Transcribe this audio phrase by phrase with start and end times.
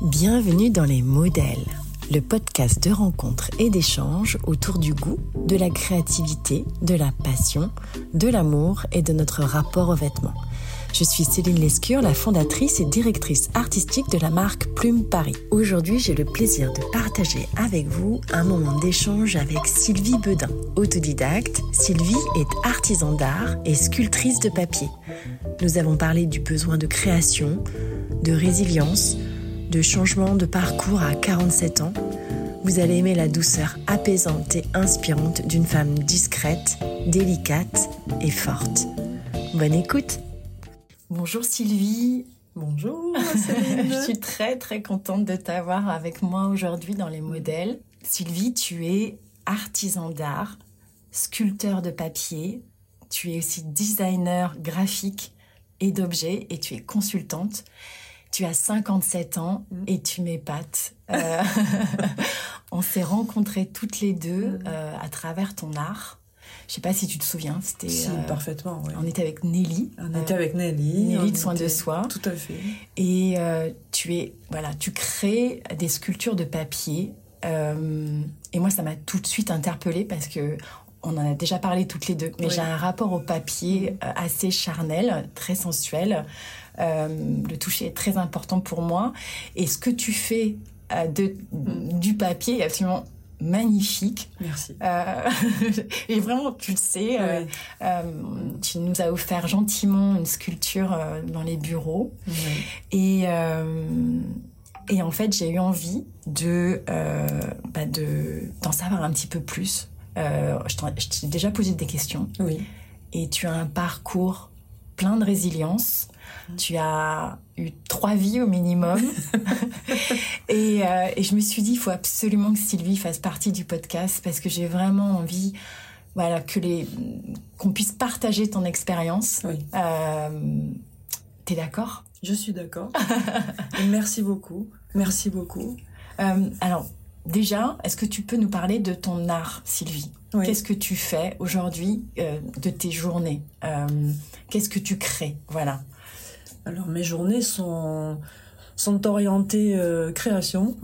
[0.00, 1.66] Bienvenue dans les modèles,
[2.12, 7.72] le podcast de rencontres et d'échanges autour du goût, de la créativité, de la passion,
[8.14, 10.34] de l'amour et de notre rapport aux vêtements.
[10.92, 15.34] Je suis Céline Lescure, la fondatrice et directrice artistique de la marque Plume Paris.
[15.50, 20.46] Aujourd'hui, j'ai le plaisir de partager avec vous un moment d'échange avec Sylvie Bedin.
[20.76, 24.88] Autodidacte, Sylvie est artisan d'art et sculptrice de papier.
[25.60, 27.64] Nous avons parlé du besoin de création,
[28.22, 29.16] de résilience,
[29.70, 31.92] de changement de parcours à 47 ans,
[32.64, 37.90] vous allez aimer la douceur apaisante et inspirante d'une femme discrète, délicate
[38.20, 38.86] et forte.
[39.54, 40.20] Bonne écoute
[41.10, 47.20] Bonjour Sylvie Bonjour Je suis très très contente de t'avoir avec moi aujourd'hui dans les
[47.20, 47.78] modèles.
[48.02, 50.58] Sylvie, tu es artisan d'art,
[51.12, 52.62] sculpteur de papier,
[53.10, 55.32] tu es aussi designer graphique
[55.80, 57.64] et d'objets et tu es consultante.
[58.30, 59.84] Tu as 57 ans mm.
[59.86, 60.94] et tu m'épates.
[61.10, 61.42] Euh,
[62.72, 64.64] on s'est rencontrés toutes les deux mm.
[64.66, 66.18] euh, à travers ton art.
[66.66, 68.82] Je sais pas si tu te souviens, c'était si, euh, parfaitement.
[68.98, 69.90] On était avec Nelly.
[69.98, 71.04] On était avec Nelly.
[71.04, 72.02] Nelly de soins de soi.
[72.08, 72.60] Tout à fait.
[72.96, 73.36] Et
[73.90, 77.12] tu es voilà, tu crées des sculptures de papier.
[77.42, 80.56] et moi, ça m'a tout de suite interpellée parce que
[81.02, 84.50] on en a déjà parlé toutes les deux, mais j'ai un rapport au papier assez
[84.50, 86.26] charnel, très sensuel.
[86.80, 87.08] Euh,
[87.48, 89.12] le toucher est très important pour moi.
[89.56, 90.56] Et ce que tu fais
[90.92, 93.04] euh, de, du papier est absolument
[93.40, 94.30] magnifique.
[94.40, 94.76] Merci.
[94.82, 95.30] Euh,
[96.08, 97.46] et vraiment, tu le sais,
[98.62, 100.98] tu nous as offert gentiment une sculpture
[101.28, 102.12] dans les bureaux.
[102.90, 103.26] Et,
[104.90, 106.82] et en fait, j'ai eu envie de
[107.72, 109.88] bah de d'en savoir un petit peu plus.
[110.16, 112.28] je t'ai déjà posé des questions.
[112.40, 112.66] Oui.
[113.12, 114.50] Et tu as un parcours
[114.96, 116.08] plein de résilience.
[116.56, 119.00] Tu as eu trois vies au minimum.
[120.50, 124.20] Euh, et, je me suis dit, il faut absolument que Sylvie fasse partie du podcast
[124.24, 125.52] parce que j'ai vraiment envie
[126.14, 126.86] voilà, que les,
[127.58, 129.42] qu'on puisse partager ton expérience.
[129.44, 129.58] Oui.
[129.74, 130.70] Euh,
[131.44, 132.04] T'es d'accord?
[132.22, 132.90] Je suis d'accord.
[133.88, 134.68] Merci beaucoup.
[134.94, 135.76] Merci beaucoup.
[136.18, 136.86] Euh, alors,
[137.24, 140.10] déjà, est-ce que tu peux nous parler de ton art, Sylvie?
[140.32, 143.42] Qu'est-ce que tu fais aujourd'hui euh, de tes journées?
[144.50, 145.36] Qu'est-ce que tu crées?
[145.48, 145.82] Voilà.
[146.68, 148.18] Alors mes journées sont,
[148.76, 150.76] sont orientées euh, création,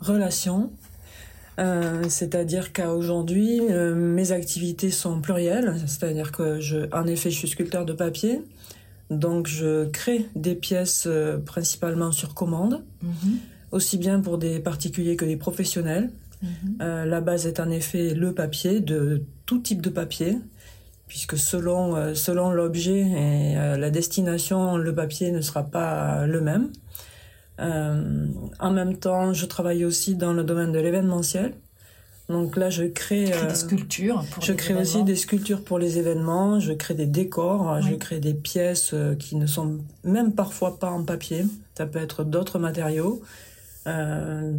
[0.00, 0.72] relation.
[1.60, 5.76] Euh, c'est-à-dire qu'à aujourd'hui, euh, mes activités sont plurielles.
[5.86, 8.42] C'est-à-dire que, je, en effet, je suis sculpteur de papier.
[9.10, 11.06] Donc, je crée des pièces
[11.46, 13.38] principalement sur commande, mhm.
[13.70, 16.10] aussi bien pour des particuliers que des professionnels.
[16.42, 16.78] Mhm.
[17.04, 20.38] la base est en effet le papier, de tout type de papier
[21.10, 26.40] puisque selon, euh, selon l'objet et euh, la destination, le papier ne sera pas le
[26.40, 26.70] même.
[27.58, 28.28] Euh,
[28.60, 31.54] en même temps, je travaille aussi dans le domaine de l'événementiel.
[32.28, 34.24] Donc là, je crée des sculptures.
[34.30, 36.60] Pour je crée aussi des sculptures pour les événements.
[36.60, 37.82] Je crée des décors.
[37.82, 41.44] Je crée des pièces qui ne sont même parfois pas en papier.
[41.76, 43.20] Ça peut être d'autres matériaux,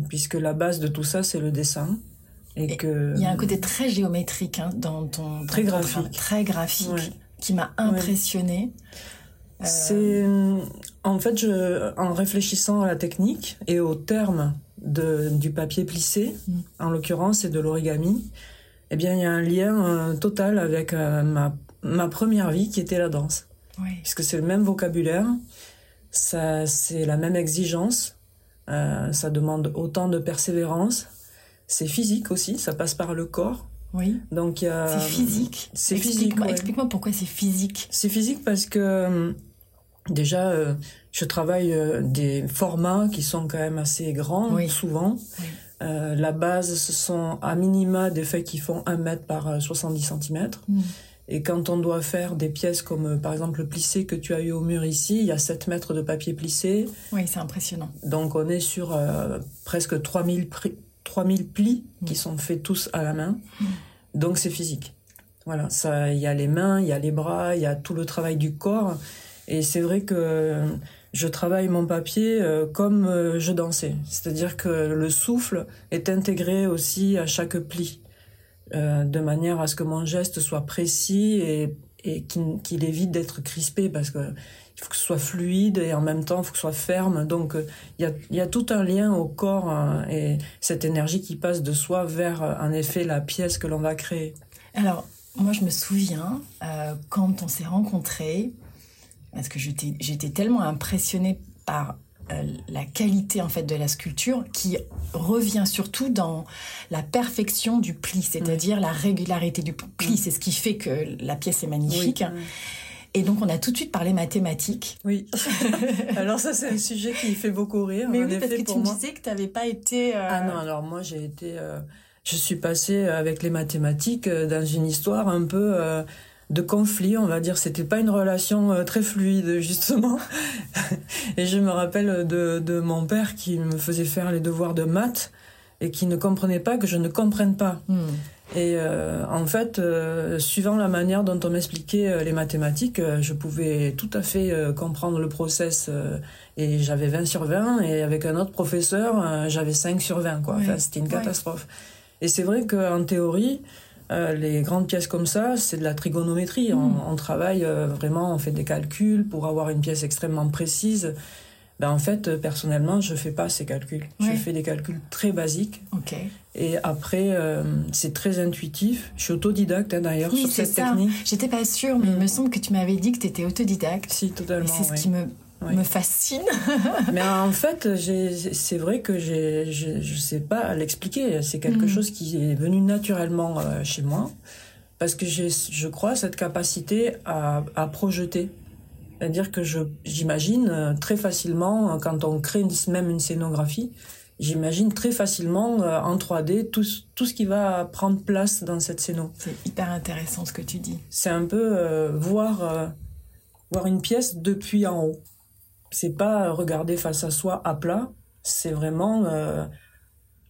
[0.09, 1.97] puisque la base de tout ça, c'est le dessin.
[2.56, 3.13] Et, que...
[3.16, 5.45] Il y a un côté très géométrique hein, dans ton...
[5.45, 6.12] très graphique.
[6.12, 8.72] très graphique, qui m'a impressionné.
[9.62, 10.25] Euh, C'est...
[11.03, 16.35] En fait, je, en réfléchissant à la technique et aux termes de, du papier plissé,
[16.47, 16.59] mm.
[16.79, 18.29] en l'occurrence, et de l'origami,
[18.91, 22.69] eh bien, il y a un lien euh, total avec euh, ma, ma première vie
[22.69, 23.47] qui était la danse.
[23.81, 23.90] Oui.
[24.01, 25.25] Puisque c'est le même vocabulaire,
[26.11, 28.17] ça, c'est la même exigence,
[28.67, 31.07] ça demande autant de persévérance,
[31.71, 33.65] c'est physique aussi, ça passe par le corps.
[33.93, 34.19] Oui.
[34.31, 35.69] Donc C'est physique.
[35.73, 36.35] C'est physique.
[36.47, 37.87] Explique-moi pourquoi c'est physique.
[37.91, 39.33] C'est physique parce que euh,
[40.09, 40.73] déjà, euh,
[41.11, 45.17] je travaille euh, des formats qui sont quand même assez grands, souvent.
[45.79, 50.51] la base, ce sont à minima des feuilles qui font 1 mètre par 70 cm.
[50.67, 50.81] Mm.
[51.29, 54.41] Et quand on doit faire des pièces comme par exemple le plissé que tu as
[54.41, 56.87] eu au mur ici, il y a 7 mètres de papier plissé.
[57.13, 57.89] Oui, c'est impressionnant.
[58.03, 58.99] Donc on est sur
[59.63, 63.37] presque 3000 prix 3000 plis qui sont faits tous à la main.
[64.13, 64.93] Donc c'est physique.
[65.45, 67.75] Voilà, ça, il y a les mains, il y a les bras, il y a
[67.75, 68.97] tout le travail du corps.
[69.47, 70.63] Et c'est vrai que
[71.13, 73.95] je travaille mon papier euh, comme euh, je dansais.
[74.05, 78.01] C'est-à-dire que le souffle est intégré aussi à chaque pli,
[78.73, 83.41] euh, de manière à ce que mon geste soit précis et, et qu'il évite d'être
[83.41, 84.19] crispé, parce que
[84.81, 86.72] il faut que ce soit fluide et en même temps, il faut que ce soit
[86.72, 87.25] ferme.
[87.25, 87.67] Donc, euh,
[87.99, 91.35] il y, a, y, a, tout un lien au corps hein, et cette énergie qui
[91.35, 94.33] passe de soi vers, euh, en effet, la pièce que l'on va créer.
[94.73, 98.53] Alors, moi, je me souviens, euh, quand on s'est rencontrés,
[99.33, 101.97] parce que j'étais tellement impressionnée par
[102.69, 104.77] la qualité en fait de la sculpture qui
[105.13, 106.45] revient surtout dans
[106.89, 110.17] la perfection du pli, c'est-à-dire la régularité du pli.
[110.17, 112.23] C'est ce qui fait que la pièce est magnifique.
[113.13, 114.97] Et donc, on a tout de suite parlé mathématiques.
[115.03, 115.28] Oui.
[116.16, 118.08] alors ça, c'est un sujet qui fait beaucoup rire.
[118.09, 120.16] Mais oui, parce que tu me disais que tu n'avais pas été...
[120.16, 121.58] Euh, ah non, alors moi, j'ai été...
[121.58, 121.79] Euh,
[122.23, 125.78] je suis passée avec les mathématiques euh, dans une histoire un peu
[126.49, 127.58] de conflit, on va dire.
[127.58, 130.17] C'était pas une relation très fluide, justement.
[131.35, 134.84] et je me rappelle de, de mon père qui me faisait faire les devoirs de
[134.84, 135.31] maths
[135.81, 137.81] et qui ne comprenait pas que je ne comprenne pas.
[137.90, 138.08] Hmm.
[138.53, 143.33] Et euh, en fait, euh, suivant la manière dont on m'expliquait euh, les mathématiques, je
[143.33, 145.89] pouvais tout à fait comprendre le process
[146.57, 150.55] et j'avais 20 sur 20 et avec un autre professeur, j'avais 5 sur 20 quoi.
[150.59, 151.67] Enfin, c'était une catastrophe.
[152.19, 153.61] Et c'est vrai qu'en théorie,
[154.09, 156.73] les grandes pièces comme ça, c'est de la trigonométrie.
[156.73, 157.01] On, hmm.
[157.07, 161.15] on, travaille vraiment, on fait des calculs pour avoir une pièce extrêmement précise.
[161.81, 164.05] Ben en fait, euh, personnellement, je fais pas ces calculs.
[164.19, 165.81] Je fais des calculs très basiques.
[165.93, 166.13] Ok.
[166.53, 169.11] Et après, euh, c'est très intuitif.
[169.17, 170.89] Je suis autodidacte hein, d'ailleurs sur cette ça.
[170.89, 171.09] technique.
[171.25, 172.28] J'étais pas sûre, mais il me mm.
[172.28, 174.13] semble que tu m'avais dit que tu étais autodidacte.
[174.13, 174.67] Si, totalement.
[174.67, 175.25] C'est ce qui me,
[175.61, 176.43] me fascine.
[177.13, 177.89] mais en fait,
[178.53, 181.41] c'est vrai que je ne sais pas l'expliquer.
[181.41, 181.89] C'est quelque mm.
[181.89, 184.29] chose qui est venu naturellement euh, chez moi.
[184.99, 188.51] Parce que j'ai, je crois, cette capacité à, à projeter
[189.22, 189.62] c'est-à-dire que
[190.03, 193.91] j'imagine euh, très facilement, euh, quand on crée même une scénographie,
[194.40, 196.84] j'imagine très facilement euh, en 3D tout,
[197.14, 199.32] tout ce qui va prendre place dans cette scéno.
[199.38, 200.97] C'est hyper intéressant ce que tu dis.
[201.12, 202.94] C'est un peu voir,
[203.70, 205.22] voir une pièce depuis en haut.
[205.91, 209.28] C'est pas regarder face à soi à plat, c'est vraiment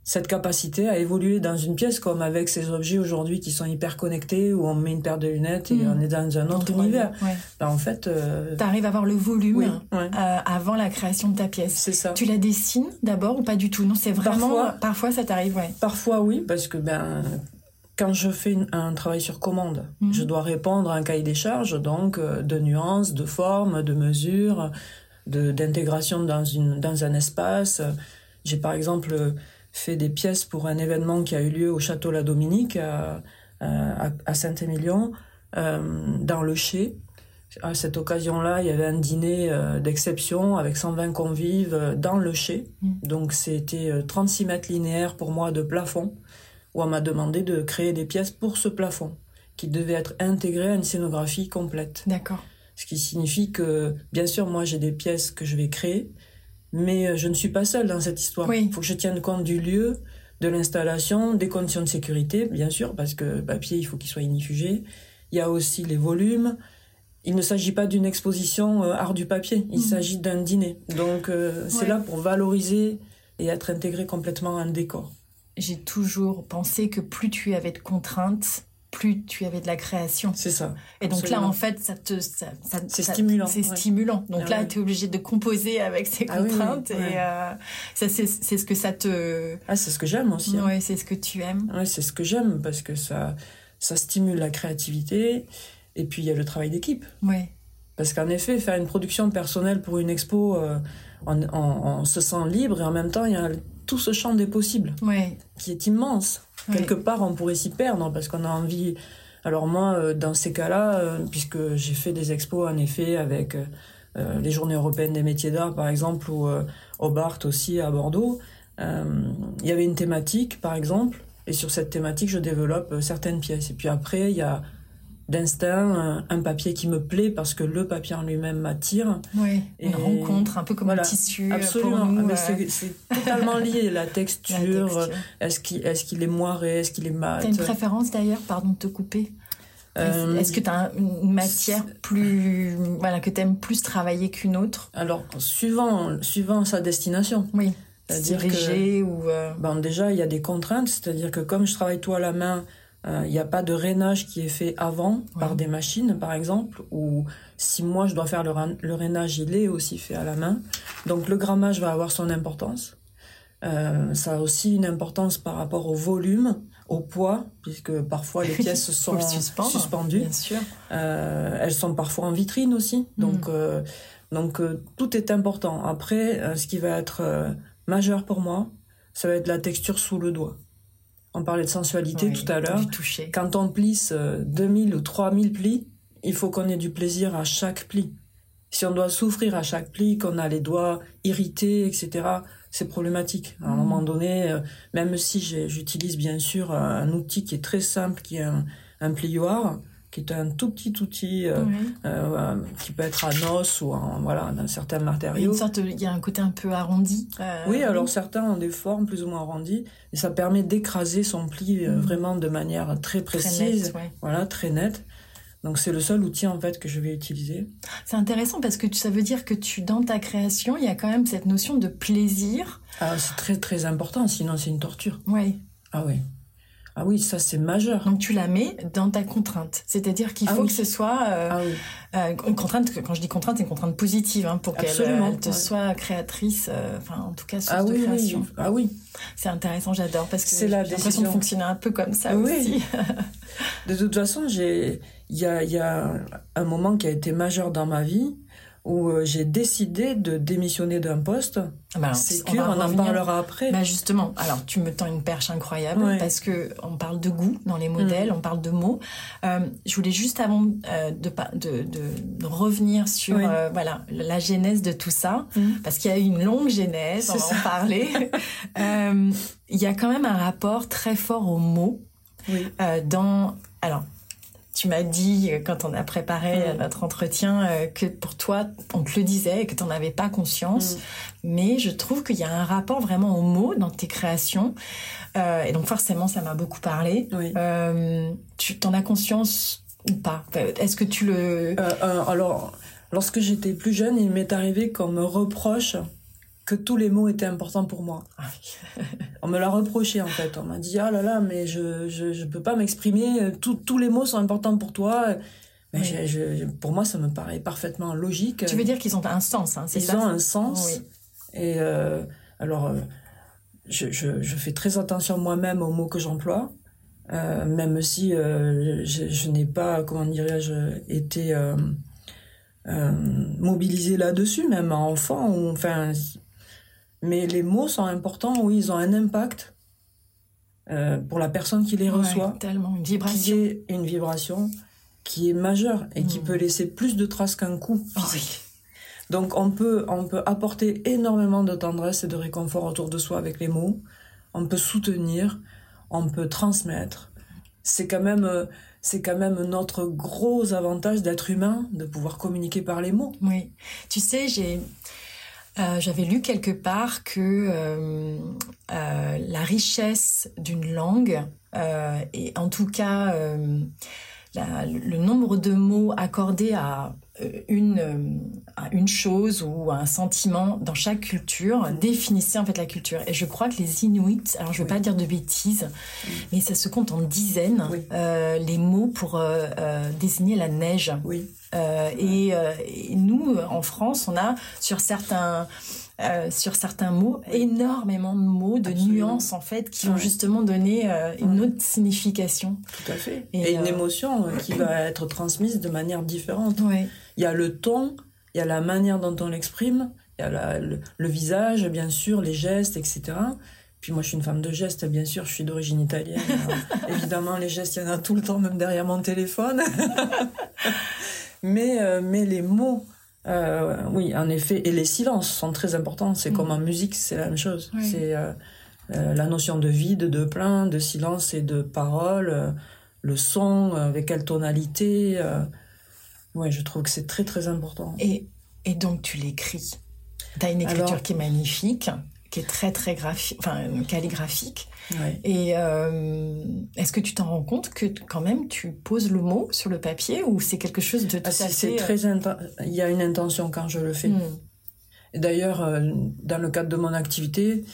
[0.04, 3.98] cette capacité à évoluer dans une pièce comme avec ces objets aujourd'hui qui sont hyper
[3.98, 5.94] connectés où on met une paire de lunettes et mm.
[5.96, 7.12] on est dans un autre univers.
[7.60, 8.56] Ben, en fait, euh...
[8.58, 10.10] tu arrives à avoir le volume euh,
[10.46, 11.76] avant la création de ta pièce.
[11.76, 12.14] C'est ça.
[12.14, 13.86] Tu la dessines d'abord ou pas du tout?
[13.86, 15.72] Non, c'est vraiment parfois, parfois ça t'arrive, ouais.
[15.80, 17.24] Parfois oui, parce que ben
[17.96, 20.14] quand je fais un travail sur commande, mm.
[20.14, 23.94] je dois répondre à un cahier des charges, donc euh, de nuances, de formes, de
[23.94, 24.72] mesures,
[25.28, 27.84] de d'intégration dans une dans un espace.
[28.44, 29.36] J'ai par exemple
[29.72, 33.24] fait des pièces pour un événement qui a eu lieu au château La Dominique à,
[33.62, 35.12] à, Saint-Émilion,
[35.58, 36.98] euh, dans le Chai.
[37.62, 42.18] À cette occasion-là, il y avait un dîner euh, d'exception avec 120 convives euh, dans
[42.18, 42.72] le Chai.
[42.82, 42.92] Mm.
[43.04, 46.16] Donc c'était 36 mètres linéaires pour moi de plafond,
[46.74, 49.18] où on m'a demandé de créer des pièces pour ce plafond,
[49.58, 52.04] qui devait être intégré à une scénographie complète.
[52.08, 52.44] D'accord.
[52.76, 56.10] Ce qui signifie que, bien sûr, moi j'ai des pièces que je vais créer,
[56.74, 58.54] mais euh, je ne suis pas seule dans cette histoire.
[58.54, 60.00] Il faut que je tienne compte du lieu,
[60.40, 64.22] de l'installation, des conditions de sécurité, bien sûr, parce que papier, il faut qu'il soit
[64.22, 64.84] inifugé.
[65.32, 66.58] Il y a aussi les volumes.
[67.24, 69.84] Il ne s'agit pas d'une exposition euh, art du papier, il mhm.
[69.84, 70.80] s'agit d'un dîner.
[70.98, 73.00] Donc euh, c'est là pour valoriser
[73.38, 75.12] et être intégré complètement à un décor.
[75.58, 80.34] J'ai toujours pensé que plus tu avais de contraintes, plus tu avais de la création.
[80.36, 80.76] C'est ça.
[81.00, 82.48] Et donc là, en fait, ça te, ça,
[82.88, 83.48] c'est stimulant.
[83.48, 84.26] C'est stimulant.
[84.30, 86.92] Donc ah là, tu es obligé de composer avec ces ah contraintes.
[86.92, 87.54] et euh,
[87.96, 89.56] ça, c'est, c'est ce que ça te.
[89.68, 90.58] Ah, c'est ce que j'aime aussi.
[90.58, 90.66] Hein.
[90.68, 91.72] Oui, c'est ce que tu aimes.
[91.74, 93.36] Oui, c'est ce que j'aime parce que ça,
[93.80, 95.46] ça stimule la créativité.
[95.96, 97.06] Et puis, il y a le travail d'équipe.
[97.24, 97.50] Oui.
[97.96, 100.80] Parce qu'en effet, faire une production personnelle pour une expo, euh,
[101.26, 103.50] on, on, se sent libre et en même temps, il y a
[103.86, 104.96] tout ce champ des possibles
[105.60, 106.42] qui est immense.
[106.72, 108.96] Quelque part, on pourrait s'y perdre parce qu'on a envie.
[109.44, 113.56] Alors moi, euh, dans ces cas-là, euh, puisque j'ai fait des expos en effet avec
[113.56, 116.48] euh, les Journées européennes des métiers d'art par exemple ou
[117.00, 117.16] au
[117.46, 118.40] aussi à Bordeaux,
[118.80, 123.72] il y avait une thématique par exemple et sur cette thématique, je développe certaines pièces.
[123.72, 124.62] Et puis après, il y a
[125.32, 129.20] d'instinct, un, papier qui me plaît parce que le papier en lui-même m'attire.
[129.36, 131.52] Oui, une rencontre, un peu comme un tissu.
[131.52, 135.10] Absolument, ah, c'est totalement lié, la texture,
[135.40, 137.40] est-ce qu'il est, qu'il est moiré, est-ce qu'il est mat?
[137.42, 139.32] T'as une préférence d'ailleurs, pardon de te couper?
[139.98, 144.56] Euh, Est-ce que tu as une matière plus voilà que tu aimes plus travailler qu'une
[144.56, 144.90] autre?
[144.94, 147.46] Alors suivant suivant sa destination.
[147.54, 147.74] Oui.
[148.08, 151.74] C'est-à-dire que ou euh, bon déjà il y a des contraintes, c'est-à-dire que comme je
[151.74, 152.64] travaille tout à la main,
[153.08, 156.34] euh, il n'y a pas de rainage qui est fait avant par des machines, par
[156.34, 157.26] exemple, ou
[157.58, 160.62] si moi je dois faire le, le, rainage, il est aussi fait à la main.
[161.08, 162.98] Donc le grammage va avoir son importance.
[163.64, 166.56] Euh, ça a aussi une importance par rapport au volume,
[166.92, 169.18] au poids, puisque parfois les pièces sont
[169.70, 170.20] suspendues.
[170.20, 170.58] Bien sûr.
[170.92, 173.08] Euh, elles sont parfois en vitrine aussi.
[173.18, 173.82] Donc, euh,
[174.32, 175.84] donc euh, tout est important.
[175.84, 177.56] Après, ce qui va être
[177.88, 178.70] majeur pour moi,
[179.14, 180.58] ça va être la texture sous le doigt.
[181.34, 182.82] On parlait de sensualité tout à l'heure.
[183.34, 185.88] Quand on plisse 2000 ou 3000 plis,
[186.24, 188.14] il faut qu'on ait du plaisir à chaque pli.
[188.70, 192.26] Si on doit souffrir à chaque pli, qu'on a les doigts irrités, etc.,
[192.70, 193.58] c'est problématique.
[193.62, 194.60] À un moment donné, euh,
[194.94, 198.66] même si j'utilise bien sûr un outil qui est très simple, qui est un,
[199.02, 201.64] un plioir, qui est un tout petit outil euh,
[202.06, 205.56] euh, qui peut être en os ou en voilà certains matériaux.
[205.78, 207.30] il y a un côté un peu arrondi.
[207.40, 211.24] Euh, oui, alors certains ont des formes plus ou moins arrondies et ça permet d'écraser
[211.24, 212.00] son pli mm.
[212.00, 215.06] vraiment de manière très précise, voilà, très nette.
[215.64, 217.70] Donc c'est le seul outil en fait que je vais utiliser.
[218.06, 220.96] C'est intéressant parce que ça veut dire que tu dans ta création, il y a
[220.96, 222.82] quand même cette notion de plaisir.
[223.00, 225.22] Ah, c'est très très important, sinon c'est une torture.
[225.28, 225.62] Oui.
[225.94, 226.16] Ah oui.
[226.96, 228.04] Ah oui, ça c'est majeur.
[228.04, 231.64] Donc tu la mets dans ta contrainte, c'est-à-dire qu'il ah faut que ce soit euh,
[232.12, 232.92] ah euh, une contrainte.
[233.02, 236.70] Quand je dis contrainte, c'est une contrainte positive hein, pour qu'elle euh, te soit créatrice.
[236.98, 238.46] enfin, en tout cas, source ah de création.
[238.58, 238.90] Ah oui.
[239.38, 242.84] C'est intéressant, j'adore parce que j'ai l'impression de fonctionner un peu comme ça aussi.
[243.88, 246.14] de toute façon, il y a, y a
[246.56, 248.36] un moment qui a été majeur dans ma vie
[248.84, 251.60] où euh, j'ai décidé de démissionner d'un poste.
[251.94, 253.72] Ah bah c'est qu'on en parlera après.
[253.72, 257.60] Bah justement, alors tu me tends une perche incroyable parce que on parle de goût
[257.66, 258.36] dans les modèles, mm.
[258.36, 259.00] on parle de mots.
[259.46, 264.94] Euh, je voulais juste avant euh, de, de, de, revenir sur voilà la genèse de
[264.94, 265.82] tout ça mm.
[265.84, 268.10] parce qu'il y a eu une longue genèse, on va en parler.
[269.74, 272.02] Il y a quand même un rapport très fort aux mots
[273.06, 274.04] dans alors
[274.74, 276.78] tu m'as dit, euh, quand on a préparé mm.
[276.78, 280.12] notre entretien, euh, que pour toi, on te le disait et que tu n'en avais
[280.12, 280.96] pas conscience.
[280.96, 281.00] Mm.
[281.44, 284.74] Mais je trouve qu'il y a un rapport vraiment aux mots dans tes créations.
[285.38, 287.28] Euh, et donc forcément, ça m'a beaucoup parlé.
[288.58, 290.46] tu t'en as conscience ou pas?
[290.80, 291.76] Est-ce que tu le...
[292.28, 292.74] alors,
[293.12, 295.98] lorsque j'étais plus jeune, il m'est arrivé qu'on me reproche
[296.72, 298.24] que tous les mots étaient importants pour moi.
[298.38, 298.46] Ah
[299.42, 300.58] on me l'a reproché en fait.
[300.58, 303.52] On m'a dit ah là là mais je je, je peux pas m'exprimer.
[303.60, 305.36] tous les mots sont importants pour toi.
[305.94, 308.66] Mais je, pour moi ça me paraît parfaitement logique.
[308.66, 310.86] Tu veux dire qu'ils ont un sens, hein, Ils ont un sens.
[310.88, 311.02] Oui.
[311.54, 312.24] Et euh,
[312.60, 313.02] alors euh,
[313.90, 316.72] je, je, je, fais très attention moi-même aux mots que j'emploie.
[317.34, 321.54] Euh, même si je, je n'ai pas, comment dirais-je, été
[322.88, 323.12] euh,
[323.60, 325.50] mobilisée là-dessus, même enfant.
[325.50, 326.14] Ou, enfin,
[327.22, 329.74] mais les mots sont importants, oui, ils ont un impact
[330.90, 332.56] euh, pour la personne qui les reçoit.
[332.60, 333.38] tellement, une vibration.
[333.38, 334.72] Qui est une vibration
[335.24, 336.44] qui est majeure et qui mm.
[336.44, 338.22] peut laisser plus de traces qu'un coup oh.
[339.30, 343.38] Donc on peut, on peut apporter énormément de tendresse et de réconfort autour de soi
[343.38, 344.02] avec les mots.
[344.54, 345.60] On peut soutenir,
[346.10, 347.32] on peut transmettre.
[347.84, 348.66] C'est quand même, euh,
[349.02, 353.32] c'est quand même notre gros avantage d'être humain, de pouvoir communiquer par les mots.
[353.42, 353.72] Oui.
[354.10, 354.82] Tu sais, j'ai,
[355.80, 358.38] euh, j'avais lu quelque part que euh,
[358.92, 361.42] euh, la richesse d'une langue,
[362.34, 363.34] et en tout cas
[364.54, 367.16] le nombre de mots accordés à
[367.68, 368.42] une,
[368.76, 373.22] à une chose ou un sentiment dans chaque culture définissait en fait la culture.
[373.28, 375.90] Et je crois que les Inuits, alors je ne veux pas dire de bêtises,
[376.52, 379.42] mais ça se compte en dizaines, les mots pour
[380.20, 381.14] désigner la neige.
[381.24, 381.48] Oui.
[381.74, 385.68] Euh, euh, et, nous, en France, on a sur certains
[386.22, 391.10] euh, sur certains mots, énormément de mots, de nuances en fait, qui ont justement donné
[391.40, 392.78] une autre signification.
[393.06, 393.48] Tout à fait.
[393.54, 396.80] Et, une émotion qui va être transmise de manière différente.
[397.38, 398.16] Il y a le ton,
[398.54, 402.42] il y a la manière dont on l'exprime, il y a le, visage, bien sûr,
[402.42, 403.22] les gestes, etc.
[404.00, 406.42] Puis moi, je suis une femme de gestes, bien sûr, je suis d'origine italienne.
[407.10, 409.82] évidemment, les gestes, il y en a tout le temps, même derrière mon téléphone.
[411.64, 413.06] mais, euh, mais les mots,
[413.48, 416.36] euh, oui, en effet, et les silences sont très importants.
[416.36, 416.72] C'est comme mm.
[416.72, 417.92] en musique, c'est la même chose.
[418.02, 418.54] C'est euh,
[419.10, 422.76] la notion de vide, de plein, de silence et de parole,
[423.22, 425.42] le son, avec quelle tonalité.
[426.54, 428.16] ouais, je trouve que c'est très très important.
[428.20, 428.48] Et,
[428.86, 429.92] et donc tu l'écris.
[430.60, 432.10] Tu as une écriture qui est magnifique
[432.52, 434.90] qui est très très graphique, enfin calligraphique.
[435.44, 436.64] Et euh,
[436.96, 440.00] est-ce que tu t'en rends compte que quand même tu poses le mot sur le
[440.00, 442.40] papier ou c'est quelque chose de tout ah, C'est très euh,
[442.86, 444.30] il y a une intention quand je le fais.
[444.30, 444.42] Hmm.
[445.34, 446.02] D'ailleurs, euh,
[446.44, 447.86] dans le cadre de mon activité,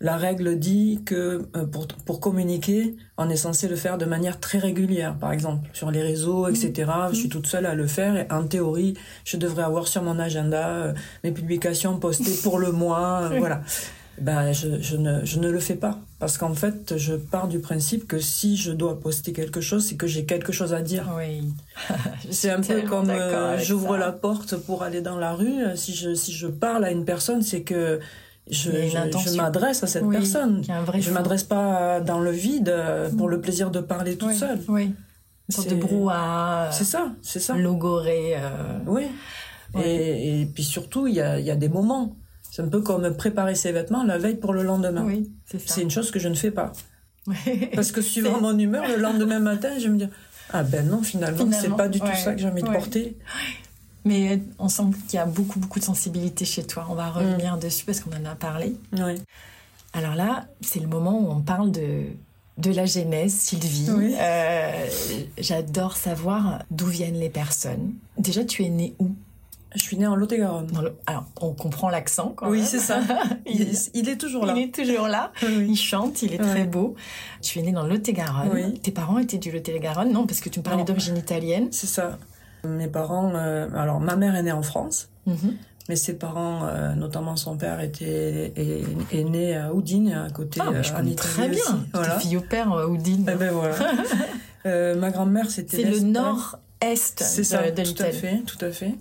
[0.00, 4.58] la règle dit que pour, pour communiquer, on est censé le faire de manière très
[4.58, 6.90] régulière, par exemple, sur les réseaux, etc.
[7.10, 7.30] Je suis mm.
[7.30, 8.94] toute seule à le faire et en théorie,
[9.24, 10.92] je devrais avoir sur mon agenda
[11.22, 13.62] mes publications postées pour le mois, voilà.
[14.20, 17.58] Ben, je, je, ne, je ne le fais pas parce qu'en fait, je pars du
[17.58, 21.10] principe que si je dois poster quelque chose, c'est que j'ai quelque chose à dire.
[21.16, 21.42] Oui.
[22.30, 25.64] c'est un peu comme euh, j'ouvre la porte pour aller dans la rue.
[25.76, 28.00] Si je, si je parle à une personne, c'est que
[28.48, 30.62] je, je, m'adresse à cette personne.
[30.98, 34.60] Je ne m'adresse pas dans le vide euh, pour le plaisir de parler toute seule.
[34.68, 34.94] Oui.
[35.48, 36.70] Une sorte de brouhaha.
[36.72, 37.54] C'est ça, c'est ça.
[37.54, 38.34] Logoré.
[38.36, 38.78] Euh...
[38.86, 39.06] Oui.
[39.82, 42.16] Et, puis surtout, il y a, y a des moments.
[42.54, 45.02] C'est un peu comme préparer ses vêtements la veille pour le lendemain.
[45.02, 45.74] Oui, c'est ça.
[45.74, 46.72] C'est une chose que je ne fais pas.
[47.74, 50.06] Parce que suivant mon humeur, le lendemain matin, je me dis
[50.52, 53.16] ah ben non, finalement, c'est pas du tout ça que j'ai envie de porter.
[54.04, 56.86] Mais on sent qu'il y a beaucoup, beaucoup de sensibilité chez toi.
[56.90, 57.58] On va revenir mm.
[57.58, 58.76] dessus parce qu'on en a parlé.
[58.92, 59.20] Oui.
[59.92, 62.04] Alors là, c'est le moment où on parle de,
[62.58, 63.88] de la genèse, Sylvie.
[63.90, 64.86] Euh,
[65.38, 67.94] j'adore savoir d'où viennent les personnes.
[68.16, 69.10] Déjà, tu es née où?
[69.74, 70.68] Je suis née en Lot-et-Garonne.
[71.06, 73.00] Alors, on comprend l'accent quand oui, c'est ça.
[73.46, 74.54] il, est toujours là.
[74.56, 75.32] Il est toujours là.
[75.42, 76.94] Il chante, il est très beau.
[77.42, 78.78] Tu es née dans Lot-et-Garonne.
[78.78, 81.68] Tes parents étaient du Lot-et-Garonne, non Parce que tu me parlais d'origine italienne.
[81.70, 82.18] C'est ça.
[82.64, 83.32] Mes parents...
[83.34, 85.08] Euh, alors, ma mère est née en France.
[85.26, 85.56] Mhm.
[85.88, 90.60] Mais ses parents, euh, notamment son père, était, est, né à Houdine, à côté.
[90.62, 91.84] Ah, mais je euh, connais très bien.
[91.92, 92.18] Voilà.
[92.18, 93.28] fille au père, Houdine.
[93.30, 94.94] Eh ben voilà.
[94.94, 95.76] ma grand-mère, c'était.
[95.76, 98.94] C'est le nord-est de, ça, de tout à fait, tout à fait.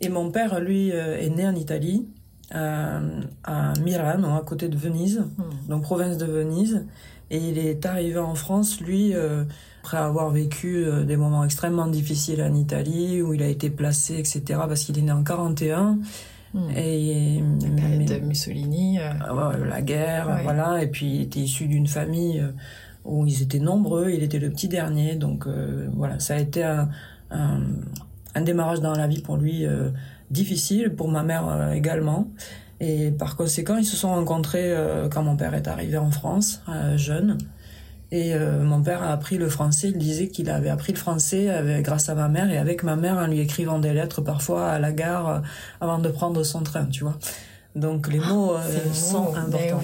[0.00, 2.06] Et mon père, lui, euh, est né en Italie,
[2.50, 3.00] à,
[3.44, 5.68] à Mirano, à côté de Venise, hmm.
[5.68, 6.86] donc province de Venise.
[7.30, 9.44] Et il est arrivé en France, lui, euh,
[9.82, 14.18] après avoir vécu euh, des moments extrêmement difficiles en Italie, où il a été placé,
[14.18, 15.98] etc., parce qu'il est né en 41.
[16.54, 16.70] Hmm.
[16.76, 18.98] Et, la période de Mussolini.
[18.98, 20.82] la guerre, voilà.
[20.82, 22.42] Et puis il était issu d'une famille
[23.04, 25.16] où ils étaient nombreux, il était le petit dernier.
[25.16, 25.46] Donc
[25.94, 26.88] voilà, ça a été un,
[27.30, 27.60] un
[28.42, 29.90] démarrage dans la vie pour lui euh,
[30.30, 32.28] difficile, pour ma mère euh, également.
[32.80, 36.62] Et par conséquent, ils se sont rencontrés euh, quand mon père est arrivé en France,
[36.96, 37.38] jeune.
[38.12, 39.88] Et mon père a appris le français.
[39.88, 42.94] Il disait qu'il avait appris le français avec, grâce à ma mère et avec ma
[42.94, 45.42] mère en lui écrivant des lettres parfois à la gare
[45.80, 47.18] avant de prendre son train, tu vois.
[47.74, 48.54] Donc les mots
[48.92, 49.82] sont ben importants.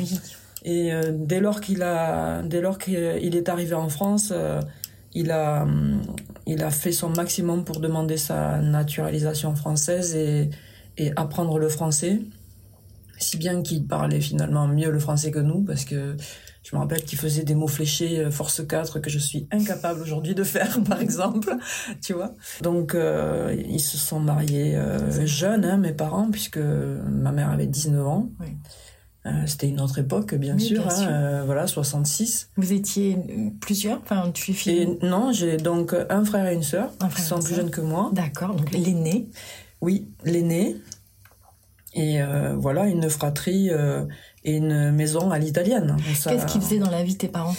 [0.65, 2.95] Et dès lors qu'il a, dès lors qu'il
[3.37, 4.33] est arrivé en France,
[5.15, 5.67] il a,
[6.47, 10.51] il a fait son maximum pour demander sa naturalisation française et,
[10.99, 12.21] et apprendre le français.
[13.19, 16.17] Si bien qu'il parlait finalement mieux le français que nous, parce que
[16.63, 20.01] je me rappelle qu'il faisait des mots fléchés euh, force 4 que je suis incapable
[20.01, 21.55] aujourd'hui de faire, par exemple,
[22.01, 22.35] tu vois.
[22.63, 27.67] Donc, euh, ils se sont mariés euh, jeunes, hein, mes parents, puisque ma mère avait
[27.67, 28.31] 19 ans.
[28.41, 28.49] Oui.
[29.25, 32.49] Euh, c'était une autre époque, bien sûr, hein, euh, voilà, 66.
[32.57, 33.17] Vous étiez
[33.61, 37.39] plusieurs Enfin, tu es fille Non, j'ai donc un frère et une sœur qui sont
[37.39, 38.11] plus jeunes que moi.
[38.13, 39.29] D'accord, donc l'aîné
[39.81, 40.77] Oui, l'aîné.
[41.95, 43.71] Et euh, voilà, une fratrie
[44.45, 45.97] et une maison à l'italienne.
[46.25, 47.55] Qu'est-ce qu'ils faisaient dans la vie, tes parents?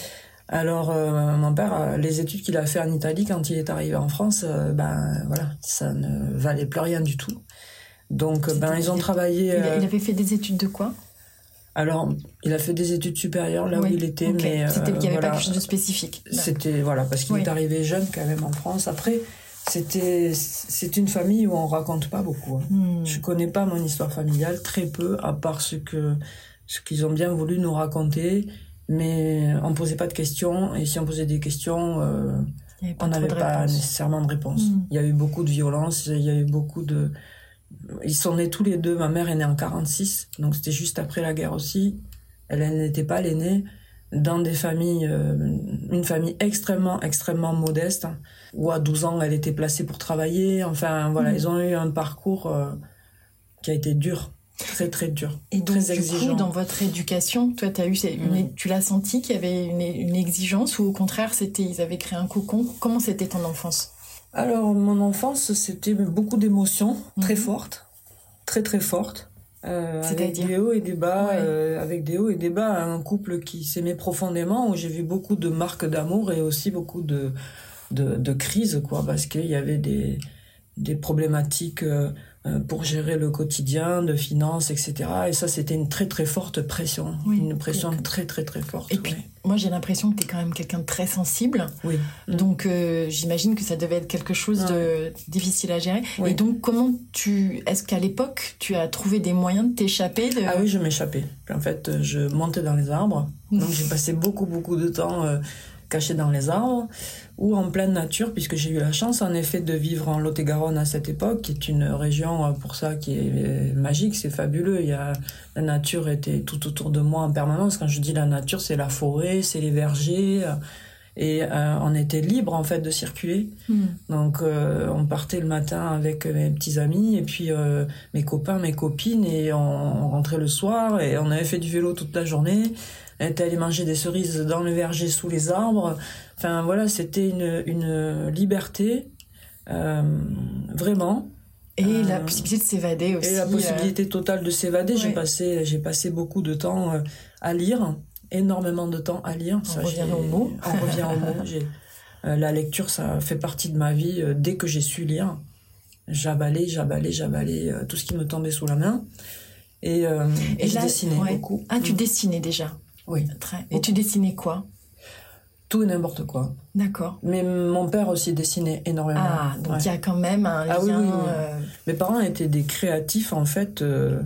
[0.48, 4.10] Alors, mon père, les études qu'il a fait en Italie quand il est arrivé en
[4.10, 7.40] France, ben voilà, ça ne valait plus rien du tout.
[8.10, 9.56] Donc, ben ils ont travaillé.
[9.78, 10.92] Il avait fait des études de quoi?
[11.74, 12.08] Alors,
[12.44, 15.18] il a fait des études supérieures là où il était, mais c'était qu'il n'y avait
[15.18, 16.22] pas quelque chose de spécifique.
[16.30, 18.86] C'était voilà parce qu'il est arrivé jeune quand même en France.
[18.86, 19.20] Après,
[19.68, 22.56] c'était c'est une famille où on raconte pas beaucoup.
[22.58, 22.64] Hein.
[22.70, 23.04] Hmm.
[23.04, 26.14] Je connais pas mon histoire familiale très peu, à part ce que
[26.66, 28.46] ce qu'ils ont bien voulu nous raconter,
[28.88, 32.36] mais on posait pas de questions et si on posait des questions, euh,
[33.00, 34.62] on n'avait pas nécessairement de réponse.
[34.62, 34.86] Hmm.
[34.90, 37.10] Il y a eu beaucoup de violence, il y a eu beaucoup de
[38.04, 38.96] ils sont nés tous les deux.
[38.96, 42.02] Ma mère est née en 46, donc c'était juste après la guerre aussi.
[42.48, 43.64] Elle, n'était pas l'aînée
[44.12, 45.56] dans des familles, euh,
[45.90, 48.06] une famille extrêmement, extrêmement modeste,
[48.52, 50.62] où à 12 ans, elle était placée pour travailler.
[50.62, 51.36] Enfin, voilà, mmh.
[51.36, 52.70] ils ont eu un parcours euh,
[53.62, 55.40] qui a été dur, très, très dur.
[55.50, 56.34] Et donc, très exigeant.
[56.34, 58.54] dans votre éducation, toi, as eu mmh.
[58.54, 61.98] tu l'as senti qu'il y avait une, une, exigence ou au contraire, c'était, ils avaient
[61.98, 62.66] créé un cocon?
[62.78, 63.93] Comment c'était ton enfance?
[64.34, 67.40] Alors, mon enfance, c'était beaucoup d'émotions très mhm.
[67.40, 67.86] fortes,
[68.46, 69.30] très très fortes.
[69.64, 73.00] Euh, avec des hauts et des bas, euh, avec des hauts et des bas, un
[73.00, 77.32] couple qui s'aimait profondément, où j'ai vu beaucoup de marques d'amour et aussi beaucoup de,
[77.90, 80.18] de, de crises, quoi, parce qu'il y avait des,
[80.76, 82.12] des problématiques euh, euh,
[82.68, 84.94] pour gérer le quotidien, de finances, etc.
[85.28, 88.92] Et ça, c'était une très très forte pression, une pression très très très forte.
[88.92, 89.14] Et puis,
[89.46, 91.66] moi, j'ai l'impression que tu es quand même quelqu'un de très sensible.
[91.84, 91.98] Oui.
[92.28, 96.02] Donc, euh, j'imagine que ça devait être quelque chose de difficile à gérer.
[96.26, 100.40] Et donc, comment tu, est-ce qu'à l'époque, tu as trouvé des moyens de t'échapper de...
[100.46, 101.24] Ah oui, je m'échappais.
[101.50, 103.28] En fait, je montais dans les arbres.
[103.52, 105.24] Donc, j'ai passé beaucoup beaucoup de temps
[105.88, 106.88] caché dans les arbres
[107.36, 110.78] ou en pleine nature, puisque j'ai eu la chance en effet de vivre en Lot-et-Garonne
[110.78, 114.80] à cette époque, qui est une région euh, pour ça qui est magique, c'est fabuleux.
[114.80, 115.12] Il y a,
[115.56, 117.76] la nature était tout autour de moi en permanence.
[117.76, 120.44] Quand je dis la nature, c'est la forêt, c'est les vergers.
[120.44, 120.54] Euh,
[121.16, 123.48] et euh, on était libre en fait de circuler.
[123.68, 123.84] Hmm.
[124.08, 127.50] Donc on partait le matin avec mes petits amis et puis
[128.14, 131.92] mes copains, mes copines et on, rentrait le soir et on avait fait du vélo
[131.92, 132.64] toute la journée.
[133.18, 135.96] Elle était allée manger des cerises dans le verger sous les arbres.
[136.36, 139.08] Enfin voilà, c'était une, une liberté,
[139.70, 140.02] euh,
[140.74, 141.28] vraiment.
[141.76, 143.30] Et la possibilité de s'évader aussi.
[143.30, 144.96] Et la possibilité totale de s'évader.
[144.96, 146.92] J'ai passé, j'ai passé beaucoup de temps
[147.40, 147.96] à lire,
[148.30, 149.60] énormément de temps à lire.
[149.76, 150.52] On revient au mot.
[150.64, 151.34] On revient au mot.
[152.22, 155.36] la lecture, ça fait partie de ma vie dès que j'ai su lire.
[156.06, 159.04] J'abalais, j'abalais, j'abalais tout ce qui me tombait sous la main.
[159.82, 160.02] Et,
[160.58, 161.64] et, je dessinais beaucoup.
[161.68, 161.96] Ah, tu mm.
[161.96, 162.72] dessinais déjà
[163.06, 163.26] Oui.
[163.40, 163.66] Très.
[163.70, 164.66] Et tu dessinais quoi?
[165.68, 166.54] Tout et n'importe quoi.
[166.74, 167.18] D'accord.
[167.22, 169.20] Mais mon père aussi dessinait énormément.
[169.24, 171.00] Ah, donc il y a quand même un ah, lien.
[171.00, 173.82] Oui, oui, euh, Mes parents étaient des créatifs en fait.
[173.82, 174.22] Euh,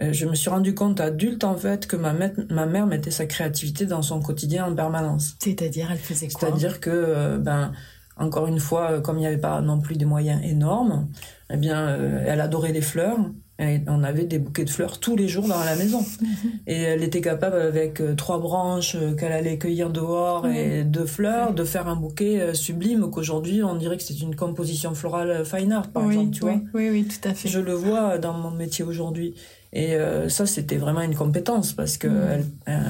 [0.00, 2.12] euh, je me suis rendu compte adulte en fait que ma,
[2.50, 5.36] ma mère mettait sa créativité dans son quotidien en permanence.
[5.38, 6.48] C'est-à-dire, elle faisait quoi?
[6.48, 7.72] C'est-à-dire que, ben,
[8.18, 11.08] encore une fois, comme il n'y avait pas non plus des moyens énormes,
[11.50, 13.18] eh bien, elle adorait les fleurs
[13.58, 16.00] on avait des bouquets de fleurs tous les jours dans la maison.
[16.20, 16.50] Mhm.
[16.66, 21.06] Et elle était capable, avec euh, trois branches euh, qu'elle allait cueillir dehors et deux
[21.06, 25.44] fleurs, de faire un bouquet euh, sublime qu'aujourd'hui, on dirait que c'est une composition florale
[25.44, 26.60] fine art, par exemple, tu oui, vois.
[26.74, 27.48] Oui, oui, tout à fait.
[27.48, 29.34] Je le vois dans mon métier aujourd'hui.
[29.72, 29.96] Et
[30.28, 32.44] ça, c'était vraiment une compétence parce que mhm.
[32.66, 32.82] elle,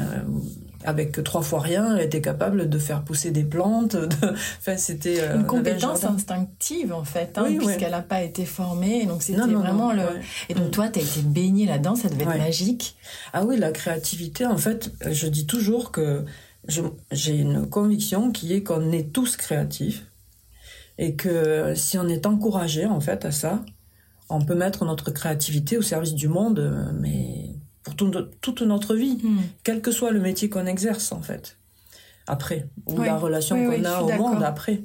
[0.87, 3.97] avec trois fois rien, elle était capable de faire pousser des plantes.
[4.59, 9.05] Enfin, c'était euh, une compétence instinctive en fait, hein, puisqu'elle n'a pas été formée.
[9.05, 10.05] Donc c'était vraiment le.
[10.49, 10.71] Et donc mm.
[10.71, 12.97] toi, tu as été baignée là-dedans, ça devait être magique.
[13.33, 14.47] Ah oui, la créativité.
[14.47, 16.25] En fait, je dis toujours que
[17.11, 20.07] j'ai une conviction qui est qu'on est tous créatifs
[20.99, 23.63] et que si on est encouragé en fait à ça,
[24.29, 27.56] on peut mettre notre créativité au service du monde, mais
[27.87, 29.39] pour toute notre vie, hmm.
[29.63, 31.57] quel que soit le métier qu'on exerce en fait.
[32.27, 34.81] Après, ou la relation qu'on a au monde après.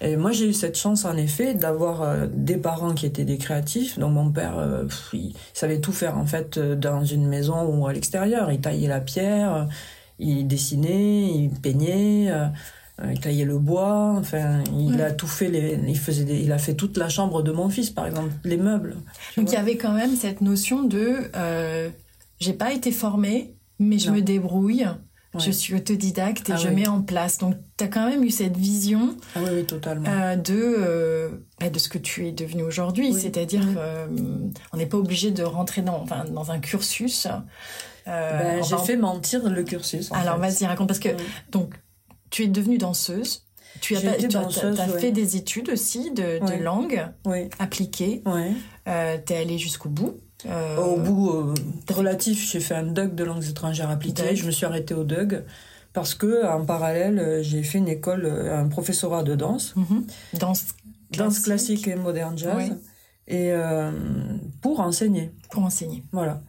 [0.00, 3.38] Et moi, j'ai eu cette chance, en effet, d'avoir euh, des parents qui étaient des
[3.38, 3.98] créatifs.
[3.98, 7.86] Donc, mon père, euh, il savait tout faire, en fait, euh, dans une maison ou
[7.88, 8.52] à l'extérieur.
[8.52, 9.66] Il taillait la pierre,
[10.20, 12.30] il dessinait, il peignait,
[13.10, 14.14] il taillait le bois.
[14.18, 15.48] Enfin, il a tout fait.
[15.48, 18.58] Les, il, faisait il a fait toute la chambre de mon fils, par exemple, les
[18.58, 18.96] meubles.
[19.36, 21.30] Donc, il y avait quand même cette notion de
[22.38, 24.86] j'ai pas été formée, mais je me débrouille.
[25.38, 27.38] Je suis autodidacte et ah je mets en place.
[27.38, 30.08] Donc, tu as quand même eu cette vision ah oui, totalement.
[30.08, 31.28] Euh, de, euh,
[31.60, 33.12] bah, de ce que tu es devenu aujourd'hui.
[33.12, 34.06] C'est-à-dire qu'on euh,
[34.74, 37.26] n'est pas obligé de rentrer dans, enfin, dans un cursus.
[38.06, 40.10] Ben, j'ai fait mentir le cursus.
[40.12, 40.88] Alors, vas-y, raconte.
[40.88, 41.10] Parce que,
[41.50, 41.74] donc,
[42.30, 43.42] tu es devenue danseuse.
[43.80, 47.08] Tu as, as, fait des études aussi de, de langue
[47.58, 48.22] appliquée.
[48.86, 50.16] tu es allée jusqu'au bout.
[50.44, 51.54] Euh, au bout euh,
[51.92, 54.36] relatif, j'ai fait un DUG de langues étrangères appliquées.
[54.36, 55.42] Je me suis arrêtée au DUG
[55.92, 60.06] parce que en parallèle, euh, j'ai fait une école, un professorat de danse, mhm.
[60.34, 61.18] danse, classique.
[61.18, 62.76] danse classique et moderne jazz,
[63.28, 63.52] et
[64.60, 65.32] pour enseigner.
[65.50, 66.04] Pour enseigner.
[66.12, 66.42] Voilà.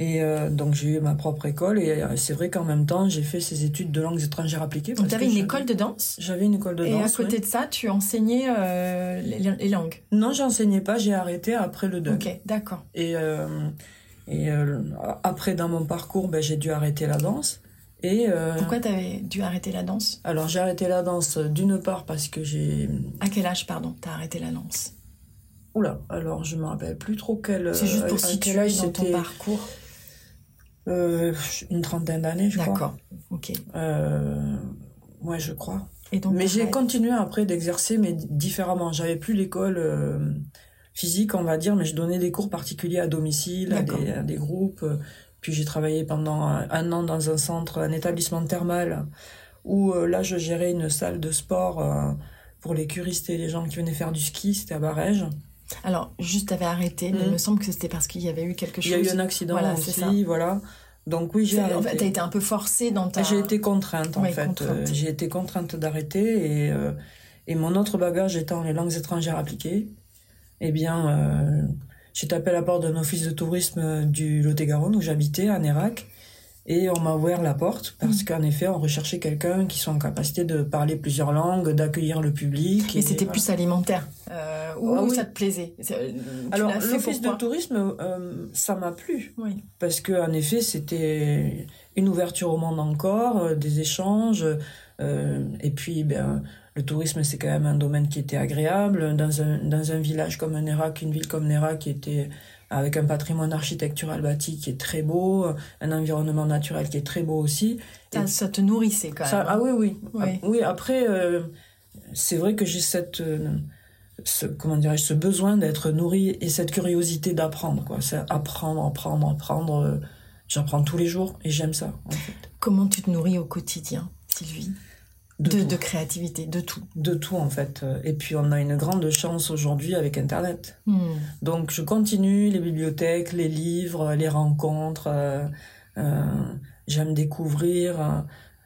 [0.00, 3.10] Et euh, donc j'ai eu ma propre école et euh, c'est vrai qu'en même temps
[3.10, 4.94] j'ai fait ces études de langues étrangères appliquées.
[4.94, 7.02] Donc tu avais une école de danse J'avais une école de danse.
[7.02, 11.52] Et à côté de ça, tu enseignais euh, les, langues Non, j'enseignais pas, j'ai arrêté
[11.52, 12.14] après le DUG.
[12.14, 12.82] Ok, d'accord.
[12.94, 13.12] Et,
[14.26, 14.48] et
[15.22, 17.60] après dans mon parcours, ben, j'ai dû arrêter la danse.
[18.02, 20.22] Et Pourquoi tu avais dû arrêter la danse?
[20.24, 22.88] Alors j'ai arrêté la danse d'une part parce que j'ai...
[23.20, 24.94] À quel âge, pardon, tu as arrêté la danse?
[25.74, 27.74] Oula, alors je me rappelle plus trop quel...
[27.74, 29.60] C'est juste pour situer dans ton parcours
[30.88, 31.34] euh,
[31.70, 32.72] une trentaine d'années, je crois.
[32.72, 32.96] D'accord,
[33.30, 33.52] ok.
[33.74, 34.56] Euh,
[35.22, 35.88] ouais, je crois.
[36.12, 38.92] Et donc, mais j'ai continué après d'exercer, mais différemment.
[38.92, 40.18] J'avais plus l'école euh,
[40.92, 44.22] physique, on va dire, mais je donnais des cours particuliers à domicile, à des, à
[44.22, 44.84] des, groupes.
[45.40, 49.06] Puis j'ai travaillé pendant un an dans un centre, un établissement thermal,
[49.64, 52.16] où là, je gérais une salle de sport
[52.60, 54.54] pour les curistes et les gens qui venaient faire du ski.
[54.54, 55.26] C'était à Barège.
[55.84, 57.38] Alors, juste, avais arrêté, mais il me mm.
[57.38, 58.90] semble que c'était parce qu'il y avait eu quelque chose.
[58.90, 60.60] Il y a eu un accident voilà, aussi, voilà.
[61.06, 61.76] Donc oui, j'ai arrêté.
[61.76, 63.22] En fait, t'as été un peu forcée dans ta...
[63.22, 64.62] J'ai été contrainte, en fait.
[64.62, 66.92] Euh, j'ai été contrainte d'arrêter et, euh,
[67.46, 69.88] et mon autre bagage étant les langues étrangères appliquées,
[70.60, 71.62] eh bien, euh,
[72.12, 76.06] j'ai tapé à la porte d'un office de tourisme du Lot-et-Garonne où j'habitais, à Nérac.
[76.66, 78.24] Et on m'a ouvert la porte parce mm.
[78.26, 82.32] qu'en effet, on recherchait quelqu'un qui soit en capacité de parler plusieurs langues, d'accueillir le
[82.32, 82.94] public.
[82.96, 86.12] Et, c'était plus alimentaire euh, Ou ah ça te plaisait euh,
[86.52, 89.34] Alors, l'office de tourisme, euh, ça m'a plu.
[89.38, 89.64] Oui.
[89.78, 94.46] Parce qu'en effet, c'était une ouverture au monde encore, euh, des échanges.
[95.00, 96.42] et puis, ben,
[96.76, 99.16] le tourisme, c'est quand même un domaine qui était agréable.
[99.16, 102.28] Dans un, dans un village comme Nérac, une ville comme Nérac qui était
[102.70, 105.46] avec un patrimoine architectural bâti qui est très beau,
[105.80, 107.78] un environnement naturel qui est très beau aussi.
[108.12, 109.44] Ça, ça te nourrissait quand même.
[109.46, 110.00] ah oui, oui.
[110.14, 111.42] Oui, oui après, euh,
[112.14, 113.20] c'est vrai que j'ai cette...
[113.20, 113.50] Euh,
[114.24, 118.00] ce, comment dirais-je, ce besoin d'être nourri et cette curiosité d'apprendre, quoi.
[118.00, 119.82] C'est apprendre, apprendre, apprendre.
[119.82, 119.96] Euh,
[120.46, 122.34] j'apprends tous les jours et j'aime ça, en fait.
[122.58, 124.72] Comment tu te nourris au quotidien, Sylvie?
[125.40, 126.82] De, créativité, de tout.
[126.96, 127.84] De tout en fait.
[128.04, 130.78] Et puis on a une grande chance aujourd'hui avec Internet.
[130.86, 130.98] Hmm.
[131.42, 135.08] Donc je continue les bibliothèques, les livres, les rencontres.
[135.08, 135.46] Euh,
[135.98, 136.24] euh,
[136.86, 138.00] j'aime découvrir.
[138.00, 138.20] Euh,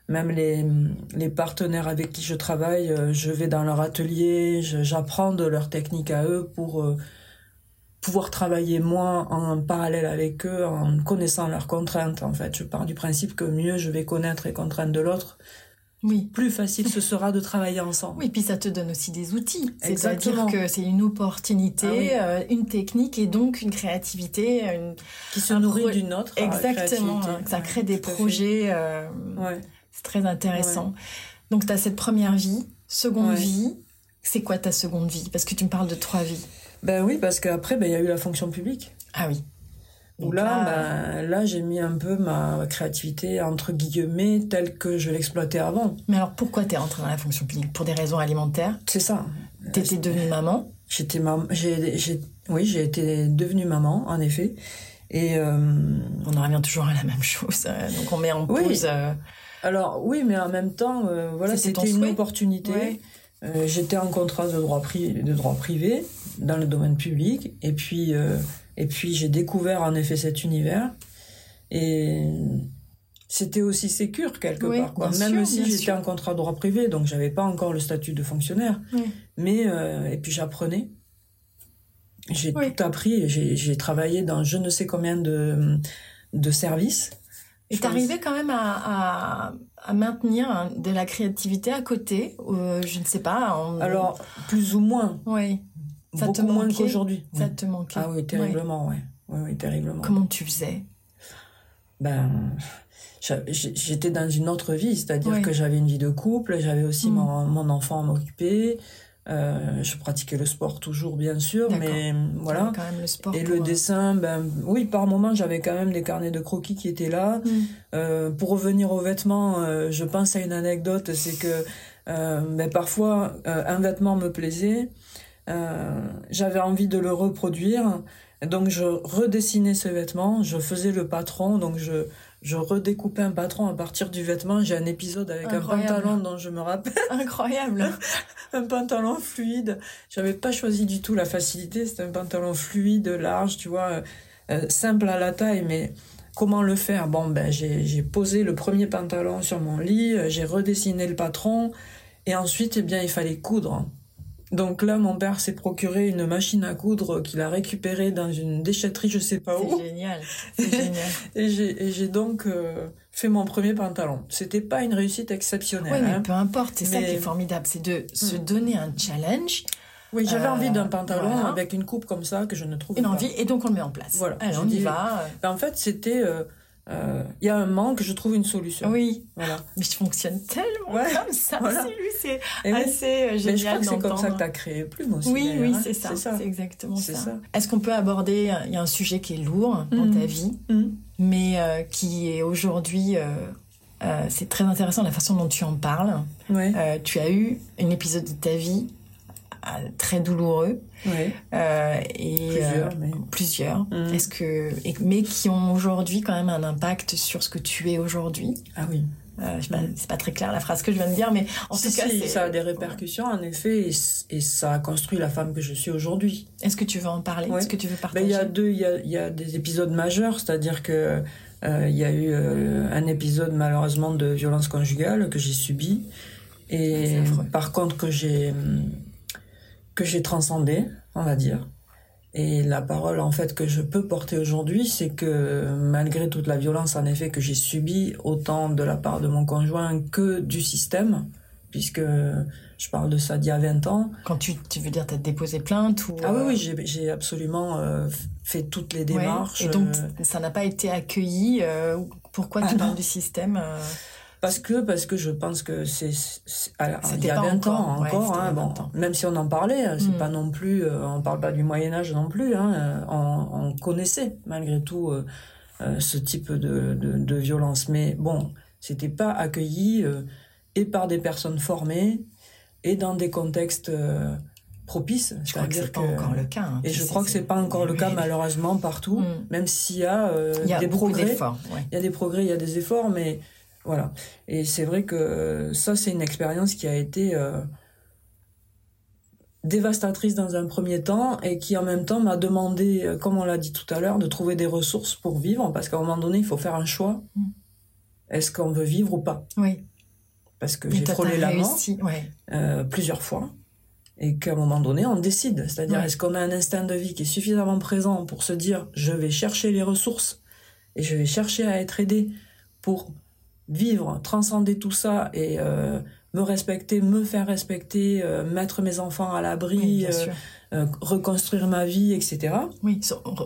[0.07, 0.67] même les,
[1.17, 6.11] les, partenaires avec qui je travaille, je vais dans leur atelier, j'apprends de leurs techniques
[6.11, 6.85] à eux pour
[8.03, 12.55] pouvoir travailler moi en parallèle avec eux en connaissant leurs contraintes en fait.
[12.55, 15.39] Je pars du principe que mieux je vais connaître les contraintes de l'autre,
[16.05, 16.31] oui.
[16.33, 18.19] plus facile ce sera de travailler ensemble.
[18.19, 19.75] Oui, puis ça te donne aussi des outils.
[19.83, 24.65] C'est-à-dire que c'est une opportunité, ah euh, une technique et donc une créativité.
[24.75, 24.95] Une...
[25.33, 26.33] Qui se nourrit d'une autre.
[26.39, 28.71] Euh, Exactement, hein, ça crée des projets.
[28.73, 29.09] Euh,
[29.91, 30.95] c'est très intéressant.
[31.51, 33.77] Donc tu as cette première vie, seconde vie.
[34.23, 35.29] C'est quoi ta seconde vie?
[35.31, 36.47] Parce que tu me parles de trois vies.
[36.83, 38.95] Ben oui, parce qu'après, ben, il y a eu la fonction publique.
[39.13, 39.43] Ah oui.
[40.21, 45.11] Où là, ben, là j'ai mis un peu ma créativité entre guillemets telle que je
[45.11, 45.97] l'exploitais avant.
[46.07, 47.73] Mais alors pourquoi tu es rentrée dans la fonction publique?
[47.73, 48.79] Pour des raisons alimentaires?
[48.87, 49.27] C'est ça.
[49.73, 50.69] Tu étais devenue maman?
[50.89, 51.45] J'étais maman.
[52.49, 54.55] Oui, j'ai été devenue maman, en effet.
[55.11, 55.57] Et euh,
[56.27, 57.65] on en revient toujours à la même chose.
[57.67, 58.87] Euh, donc on met en pause.
[58.89, 59.13] Euh,
[59.63, 63.01] alors oui, mais en même temps, voilà, c'était une opportunité.
[63.67, 66.05] j'étais en contrat de droit, de droit privé
[66.39, 67.55] dans le domaine public.
[67.63, 68.13] Et puis
[68.77, 70.95] et puis j'ai découvert en effet cet univers.
[71.71, 72.25] Et
[73.29, 74.95] c'était aussi sécure quelque part.
[74.95, 75.11] Quoi.
[75.19, 78.81] Même si j'étais en contrat droit privé, donc j'avais pas encore le statut de fonctionnaire.
[79.37, 80.91] Mais euh, et puis j'apprenais.
[82.31, 83.29] J'ai tout appris.
[83.29, 85.79] J'ai travaillé dans je ne sais combien de,
[86.33, 87.11] de services.
[87.71, 93.05] Et t'arrivais quand même à, à, maintenir de la créativité à côté, euh, je ne
[93.05, 93.57] sais pas.
[93.81, 95.21] Alors plus ou moins.
[95.27, 95.61] Oui.
[96.15, 97.25] Ça Beaucoup te moins qu'aujourd'hui.
[97.33, 98.01] Ça te manquait.
[98.03, 99.03] Ah oui, terriblement, ouais.
[99.29, 100.03] Oui, oui, terriblement.
[100.03, 100.85] Comment tu faisais?
[102.01, 102.57] Ben,
[103.49, 107.15] j'étais dans une autre vie, c'est-à-dire que j'avais une vie de couple, j'avais aussi mm.
[107.15, 108.79] mon, mon, enfant à m'occuper.
[109.27, 112.73] Euh, je pratiquais le sport toujours, bien sûr, mais voilà.
[112.77, 116.03] Quand même le sport et le dessin, ben oui, par moment, j'avais quand même des
[116.03, 117.39] carnets de croquis qui étaient là.
[117.39, 117.51] Mm.
[117.95, 121.65] Euh, pour revenir aux vêtements, euh, je pense à une anecdote, c'est que
[122.07, 124.91] ben, parfois un vêtement me plaisait.
[125.49, 128.01] Euh, j'avais envie de le reproduire.
[128.43, 132.07] Donc je redessinais ce vêtement, je faisais le patron, donc je,
[132.43, 134.61] je redécoupais un patron à partir du vêtement.
[134.61, 136.93] J'ai un épisode avec un pantalon dont je me rappelle.
[137.11, 137.91] Incroyable.
[138.53, 139.79] un pantalon fluide.
[140.11, 141.87] J'avais pas choisi du tout la facilité.
[141.87, 144.03] C'était un pantalon fluide, large, tu vois,
[144.51, 145.95] euh, simple à la taille, mais
[146.37, 147.09] comment le faire?
[147.09, 151.73] Bon, ben j'ai posé le premier pantalon sur mon lit, j'ai redessiné le patron,
[152.27, 153.87] et ensuite, eh bien, il fallait coudre.
[154.55, 158.63] Donc là, mon père s'est procuré une machine à coudre qu'il a récupérée dans une
[158.63, 159.69] déchetterie, je sais pas où.
[159.79, 160.21] C'est génial,
[160.57, 161.75] c'est génial.
[161.81, 164.21] et j'ai donc euh, fait mon premier pantalon.
[164.29, 165.93] C'était pas une réussite exceptionnelle.
[165.93, 166.23] Oui, mais hein.
[166.23, 168.45] peu importe, c'est ça qui est formidable, c'est de se hmm.
[168.45, 169.65] donner un challenge.
[170.13, 173.01] Oui, j'avais envie d'un euh, pantalon avec une coupe comme ça que je ne trouvais
[173.01, 174.15] une envie, et donc on le met en place.
[174.15, 174.37] Voilà.
[174.41, 175.27] Alors on y va.
[175.43, 176.45] Ben, en fait, c'était euh,
[176.91, 178.91] euh, il y a un manque, je trouve une solution.
[178.91, 179.57] Oui, voilà.
[179.77, 181.59] Mais je fonctionne tellement comme ça.
[182.21, 183.45] C'est assez génial.
[183.45, 185.31] Mais je crois que c'est comme ça que tu as créé Plume aussi.
[185.31, 186.15] Oui, oui, c'est ça.
[186.15, 187.39] C'est exactement ça.
[187.55, 190.27] Est-ce qu'on peut aborder, il y a un sujet qui est lourd dans ta mhm.
[190.27, 190.97] vie, mhm.
[191.19, 196.21] mais euh, qui est aujourd'hui, euh, c'est très intéressant la façon dont tu en parles.
[197.03, 198.89] tu as eu un épisode de ta vie
[199.99, 200.81] très douloureux.
[201.53, 203.81] Euh, et plusieurs, euh, plusieurs.
[203.85, 204.15] Mm.
[204.15, 207.99] Est-ce que, mais qui ont aujourd'hui quand même un impact sur ce que tu es
[207.99, 208.55] aujourd'hui.
[208.77, 209.05] Ah oui.
[209.43, 209.59] Euh,
[209.97, 212.05] c'est pas très clair la phrase que je viens de dire, mais en tout cas,
[212.29, 213.91] ça a des répercussions en effet,
[214.31, 216.47] et, ça a construit la femme que je suis aujourd'hui.
[216.63, 217.49] Est-ce que tu veux en parler?
[217.51, 219.31] Est-ce que tu veux partager ben, Il y a deux, il y a, y a,
[219.31, 221.23] des épisodes majeurs, c'est-à-dire que
[221.65, 226.03] il y a eu un épisode malheureusement de violence conjugale que j'ai subi,
[226.71, 227.19] et
[227.51, 228.55] par contre que j'ai
[229.95, 231.69] que j'ai transcendé, on va dire.
[232.33, 236.57] Et la parole en fait que je peux porter aujourd'hui, c'est que malgré toute la
[236.57, 240.61] violence en effet que j'ai subie, autant de la part de mon conjoint que du
[240.61, 241.27] système,
[241.71, 242.03] puisque
[242.79, 244.11] je parle de ça d'il y a 20 ans.
[244.25, 246.17] Quand tu, tu veux dire, tu as déposé plainte ou...
[246.25, 248.09] Ah oui, oui, euh, j'ai absolument euh,
[248.43, 249.63] fait toutes les démarches.
[249.63, 251.63] Et donc, euh, ça n'a pas été accueilli.
[252.33, 253.61] pourquoi tu ah parles du système
[254.45, 258.53] parce que, parce que je pense que c'est, il y a 20 ans encore, hein,
[258.53, 260.19] bon, même si on en parlait, c'est hmm.
[260.19, 263.77] pas non plus, euh, on parle pas du Moyen-Âge non plus, hein, euh, on, on,
[263.77, 265.25] connaissait malgré tout euh,
[265.99, 267.89] ce type de, de, de, violence.
[267.89, 270.05] Mais bon, c'était pas accueilli
[270.75, 272.21] et par des personnes formées
[272.83, 273.91] et dans des contextes
[274.85, 275.37] propices.
[275.45, 276.65] Je crois que c'est pas encore le cas.
[276.65, 279.47] Hein, et je crois que c'est pas encore le cas malheureusement partout, hmm.
[279.49, 280.31] même s'il y a,
[280.63, 281.35] il y a des progrès.
[281.91, 283.41] Il y a des progrès, il y a des efforts, mais
[283.85, 284.13] Voilà.
[284.49, 287.61] Et c'est vrai que ça, c'est une expérience qui a été euh,
[289.63, 293.45] dévastatrice dans un premier temps et qui en même temps m'a demandé, euh, comme on
[293.45, 296.19] l'a dit tout à l'heure, de trouver des ressources pour vivre parce qu'à un moment
[296.19, 297.23] donné, il faut faire un choix.
[297.35, 297.45] Mm.
[298.31, 299.47] Est-ce qu'on veut vivre ou pas?
[299.57, 299.85] Oui.
[300.59, 301.79] Parce que j'ai frôlé la mort
[302.53, 303.51] euh, plusieurs fois
[304.17, 305.67] et qu'à un moment donné, on décide.
[305.69, 308.89] C'est-à-dire, est-ce qu'on a un instinct de vie qui est suffisamment présent pour se dire,
[308.95, 310.43] je vais chercher les ressources
[310.97, 312.31] et je vais chercher à être aidé
[312.81, 313.11] pour
[313.69, 316.01] vivre, transcender tout ça et euh,
[316.35, 320.07] me respecter, me faire respecter, euh, mettre mes enfants à l'abri,
[320.73, 322.55] euh, reconstruire ma vie, etc.
[322.83, 323.01] Oui,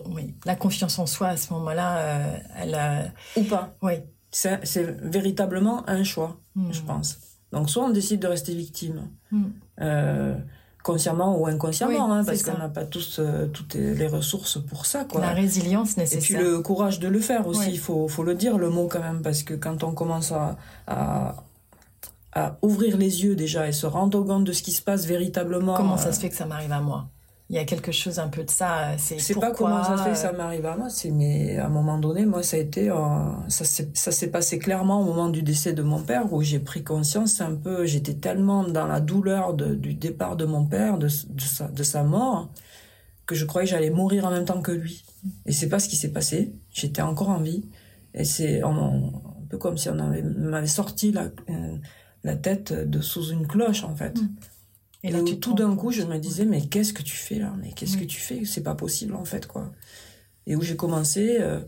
[0.07, 3.05] oui, la confiance en soi à ce moment-là, elle a...
[3.35, 3.75] Ou pas.
[3.81, 3.93] Oui.
[4.31, 6.71] C'est véritablement un choix, hmm.
[6.71, 7.17] je pense.
[7.51, 9.09] Donc soit on décide de rester victime.
[9.31, 9.45] Hmm
[10.91, 15.05] consciemment ou inconsciemment, hein, parce qu'on n'a pas tous euh, toutes les ressources pour ça.
[15.05, 15.21] Quoi.
[15.21, 16.39] La résilience nécessaire.
[16.39, 18.87] Et puis le courage de le faire aussi, il faut, faut le dire, le mot
[18.87, 21.43] quand même, parce que quand on commence à, à,
[22.33, 25.75] à, ouvrir les yeux déjà et se rendre compte de ce qui se passe véritablement...
[25.75, 27.07] Comment ça euh, se fait que ça m'arrive à moi?
[27.49, 28.95] Il y a quelque chose un peu de ça.
[28.97, 31.69] C'est pas comment ça se fait que ça m'arrive à moi, c'est mais à un
[31.69, 32.95] moment donné, moi ça a été, euh,
[33.47, 33.65] ça
[34.11, 37.55] s'est passé clairement au moment du décès de mon père où j'ai pris conscience un
[37.55, 41.83] peu, j'étais tellement dans la douleur du départ de mon père, de, de, sa, de
[41.83, 42.49] sa mort,
[43.25, 45.03] que je croyais que j'allais mourir en même temps que lui.
[45.47, 46.53] Et c'est pas ce qui s'est passé.
[46.71, 47.65] J'étais encore en vie.
[48.13, 49.11] Et c'est un
[49.49, 51.77] peu comme si on m'avait sorti la, euh,
[52.23, 54.19] la tête de sous une cloche en fait.
[54.21, 54.29] Mm.
[55.03, 57.53] Et là, tout d'un coup, je me disais, mais qu'est-ce que tu fais là?
[57.61, 58.43] Mais qu'est-ce que tu fais?
[58.45, 59.71] C'est pas possible en fait, quoi.
[60.45, 61.61] Et où j'ai commencé euh,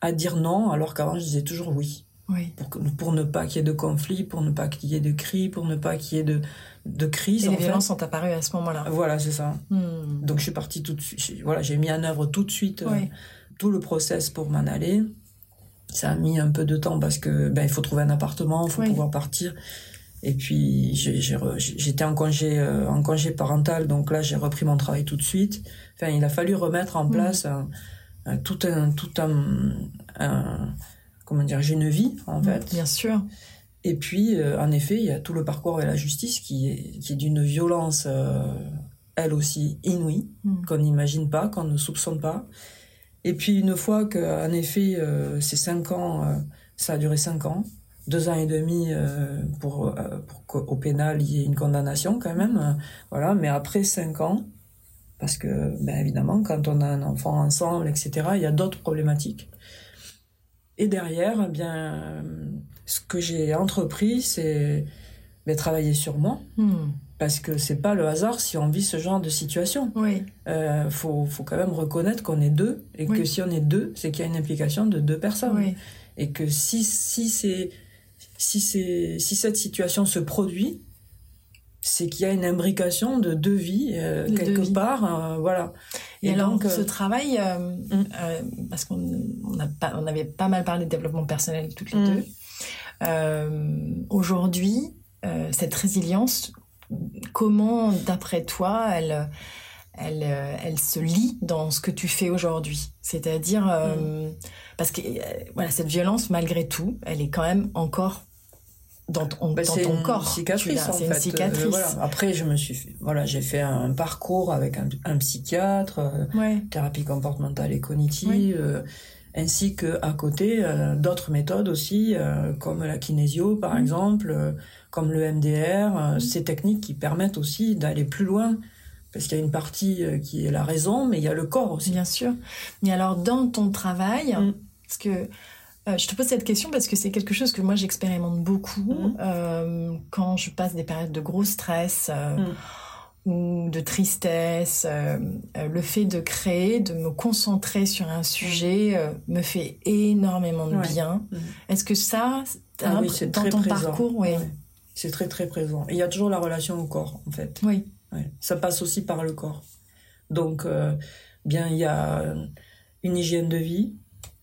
[0.00, 2.04] à dire non, alors qu'avant, je disais toujours oui.
[2.28, 2.52] Oui.
[2.56, 5.00] Pour, pour ne pas qu'il y ait de conflit, pour ne pas qu'il y ait
[5.00, 6.40] de cris, pour ne pas qu'il y ait de,
[6.84, 7.44] de crise.
[7.44, 8.84] Et les violences sont apparues à ce moment-là.
[8.90, 9.56] Voilà, c'est ça.
[9.70, 10.22] Hmm.
[10.22, 11.40] Donc je suis partie tout de suite.
[11.44, 13.00] Voilà, j'ai mis en œuvre tout de suite euh,
[13.58, 15.04] tout le process pour m'en aller.
[15.88, 18.66] Ça a mis un peu de temps parce que ben il faut trouver un appartement,
[18.66, 19.54] il faut pouvoir partir.
[20.22, 25.04] Et puis j'étais en congé euh, en congé parental, donc là j'ai repris mon travail
[25.04, 25.62] tout de suite.
[25.94, 27.10] Enfin, il a fallu remettre en mmh.
[27.10, 27.46] place
[28.42, 30.74] tout un tout un,
[31.24, 32.70] comment dire, j'ai une vie en mmh, fait.
[32.72, 33.22] Bien sûr.
[33.84, 36.70] Et puis euh, en effet, il y a tout le parcours et la justice qui
[36.70, 38.42] est qui est d'une violence euh,
[39.16, 40.64] elle aussi inouïe, mmh.
[40.64, 42.46] qu'on n'imagine pas, qu'on ne soupçonne pas.
[43.24, 44.98] Et puis une fois que en effet
[45.40, 46.42] ces cinq ans,
[46.76, 47.64] ça a duré cinq ans
[48.06, 52.18] deux ans et demi euh, pour, euh, pour qu'au pénal il y ait une condamnation
[52.18, 52.58] quand même.
[52.58, 52.72] Euh,
[53.10, 54.44] voilà, mais après cinq ans,
[55.18, 58.80] parce que ben évidemment quand on a un enfant ensemble, etc., il y a d'autres
[58.80, 59.50] problématiques.
[60.78, 62.22] Et derrière, eh bien,
[62.84, 64.84] ce que j'ai entrepris, c'est
[65.46, 66.38] ben, travailler sur moi.
[66.56, 66.90] Hmm.
[67.18, 69.90] Parce que c'est pas le hasard si on vit ce genre de situation.
[69.94, 70.22] Oui.
[70.48, 73.92] Euh, faut, faut quand même reconnaître qu'on est deux et que si on est deux,
[73.96, 75.56] c'est qu'il y a une implication de deux personnes.
[75.56, 75.74] Oui.
[76.18, 77.70] Et que si, si c'est
[78.38, 80.82] si, si cette situation se produit,
[81.86, 85.72] c'est qu'il y a une imbrication de deux vies euh, quelque part, euh, voilà.
[86.22, 88.68] Et, alors donc, ce euh, travail, mm.
[88.68, 89.00] parce qu'on
[89.44, 92.22] on, avait pas mal parlé de développement personnel toutes les mm.
[93.00, 94.06] deux.
[94.10, 94.96] Aujourd'hui,
[95.52, 96.52] cette résilience,
[97.32, 99.30] comment, d'après toi, elle
[99.98, 100.22] elle,
[100.62, 102.90] elle se lit dans ce que tu fais aujourd'hui?
[103.00, 104.34] C'est-à-dire, mm.
[104.76, 105.00] parce que
[105.54, 108.25] voilà, cette violence, malgré tout, elle est quand même encore
[109.08, 110.28] dans ton, bah, dans ton corps.
[110.28, 111.66] Cicatrice, c'est une cicatrice.
[111.66, 111.86] voilà.
[112.00, 116.56] Après, je me suis fait, voilà, j'ai fait un parcours avec un, un psychiatre, euh,
[116.70, 118.82] thérapie comportementale et cognitive, euh,
[119.36, 122.16] ainsi que à côté euh, d'autres méthodes aussi,
[122.58, 123.78] comme la kinésio par mm.
[123.78, 124.54] exemple,
[124.90, 126.20] comme le MDR, mm.
[126.20, 128.56] ces techniques qui permettent aussi d'aller plus loin.
[129.12, 131.46] Parce qu'il y a une partie qui est la raison, mais il y a le
[131.46, 131.90] corps aussi.
[131.90, 132.34] Bien sûr.
[132.82, 134.52] Mais alors, dans ton travail, mm.
[134.84, 135.28] parce que
[135.88, 138.80] euh, je te pose cette question parce que c'est quelque chose que moi j'expérimente beaucoup
[138.80, 139.16] mmh.
[139.20, 143.30] euh, quand je passe des périodes de gros stress euh, mmh.
[143.30, 144.84] ou de tristesse.
[144.86, 151.24] le fait de créer, de me concentrer sur un sujet me fait énormément de bien.
[151.30, 151.36] Mmh.
[151.68, 152.42] Est-ce que ça,
[152.82, 154.30] ah oui, dans ton parcours, oui.
[154.94, 155.84] C'est très très présent.
[155.88, 157.60] Et il y a toujours la relation au corps en fait.
[157.62, 157.84] Oui.
[158.40, 159.62] Ça passe aussi par le corps.
[160.30, 160.66] Donc,
[161.44, 162.34] bien, il y a
[163.02, 163.94] une hygiène de vie,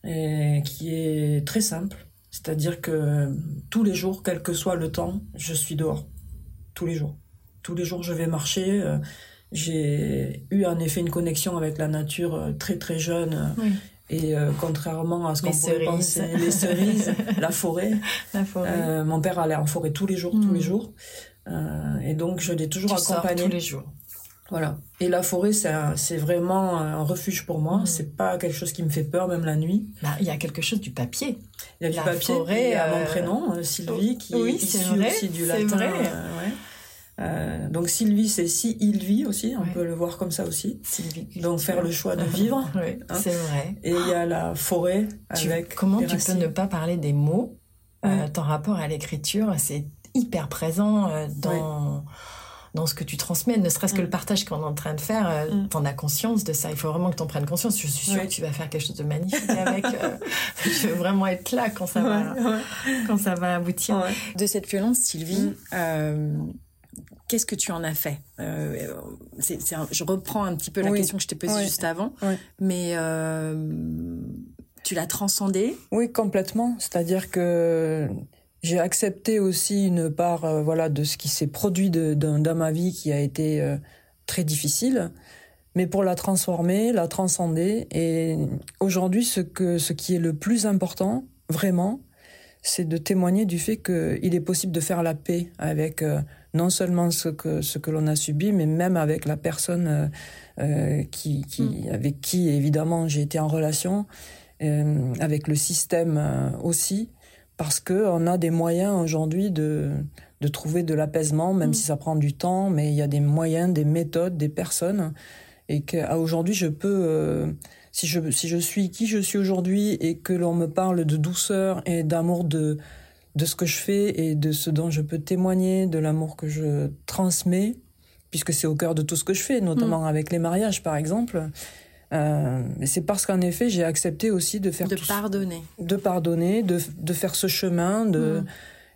[0.04, 2.08] et qui est très simple.
[2.34, 3.32] C'est-à-dire que
[3.70, 6.08] tous les jours, quel que soit le temps, je suis dehors.
[6.74, 7.16] Tous les jours.
[7.62, 8.82] Tous les jours, je vais marcher.
[8.82, 8.98] Euh,
[9.52, 13.56] j'ai eu en effet une connexion avec la nature euh, très très jeune.
[14.10, 17.92] Et euh, contrairement à ce qu'on pourrait penser, les cerises, la forêt.
[18.34, 19.04] La forêt.
[19.04, 20.64] mon père allait en forêt tous les jours, tous les hmm.
[20.64, 20.94] jours.
[22.04, 23.44] et donc, je l'ai toujours tu accompagné.
[23.44, 23.84] tous les jours.
[24.50, 24.78] Voilà.
[25.00, 27.82] Et la forêt, c'est vraiment un refuge pour moi.
[27.86, 27.96] Ce mmh.
[27.96, 29.90] C'est pas quelque chose qui me fait peur, même la nuit.
[30.02, 31.40] Bah, il y a quelque chose du papier.
[31.80, 32.36] Il y a du papier.
[32.36, 35.78] Forêt, il y a mon prénom, Sylvie, qui est issu aussi du latin.
[35.78, 36.52] Vrai.
[37.20, 40.80] Euh, donc Sylvie, c'est si il vit aussi, on peut le voir comme ça aussi.
[40.84, 41.28] Sylvie.
[41.40, 42.68] Donc faire le choix de vivre.
[42.76, 43.16] oui, hein.
[43.16, 43.76] c'est vrai.
[43.84, 45.76] Et il y a la forêt avec.
[45.76, 47.60] comment tu peux ne pas parler des mots
[48.06, 49.86] euh, Ton rapport à l'écriture, c'est
[50.16, 52.06] hyper présent euh, dans.
[52.74, 54.12] Dans ce que tu transmets, ne serait-ce que le mm.
[54.12, 55.68] partage qu'on est en train de faire, tu mm.
[55.70, 56.70] t'en as conscience de ça.
[56.70, 57.80] Il faut vraiment que t'en prennes conscience.
[57.80, 59.86] Je suis sûre que tu vas faire quelque chose de magnifique avec.
[60.64, 62.36] je veux vraiment être là quand ça va,
[63.08, 64.04] quand ça va aboutir.
[64.36, 66.54] De cette violence, Sylvie, mm
[67.34, 68.20] qu'est-ce que tu en as fait?
[68.40, 68.94] Euh,
[69.40, 72.14] Je reprends un petit peu la question que je t'ai posée juste avant,
[72.60, 74.22] mais euh,
[74.84, 76.76] tu l'as transcendé Oui, complètement.
[76.78, 78.08] C'est-à-dire que
[78.64, 82.94] j'ai accepté aussi une part euh, voilà, de ce qui s'est produit dans ma vie
[82.94, 83.78] qui a été
[84.26, 85.12] très difficile,
[85.76, 87.88] mais pour la transformer, la transcender.
[87.92, 88.38] Et
[88.80, 92.00] aujourd'hui, ce, que, ce qui est le plus important, vraiment,
[92.62, 96.02] c'est de témoigner du fait qu'il est possible de faire la paix avec
[96.54, 100.08] non seulement ce que, ce que l'on a subi, mais même avec la personne euh,
[100.60, 101.94] euh, qui, qui mm.
[101.94, 104.06] avec qui, évidemment, j'ai été en relation,
[104.62, 107.10] euh, avec le système aussi,
[107.58, 109.92] parce qu'on a des moyens aujourd'hui de,
[110.42, 111.74] de trouver de l'apaisement, même mm.
[111.74, 115.14] si ça prend du temps, mais il y a des moyens, des méthodes, des personnes,
[115.70, 117.56] et qu'aujourd'hui, je peux...
[117.92, 121.16] si je, si je suis qui je suis aujourd'hui et que l'on me parle de
[121.16, 122.78] douceur et d'amour de,
[123.36, 126.48] de ce que je fais et de ce dont je peux témoigner, de l'amour que
[126.48, 127.76] je transmets,
[128.30, 130.08] puisque c'est au cœur de tout ce que je fais, notamment mm.
[130.08, 131.50] avec les mariages par exemple.
[132.14, 136.80] Euh, c'est parce qu'en effet, j'ai accepté aussi de faire de pardonner, de pardonner, de,
[136.98, 138.46] de faire ce chemin, de mm.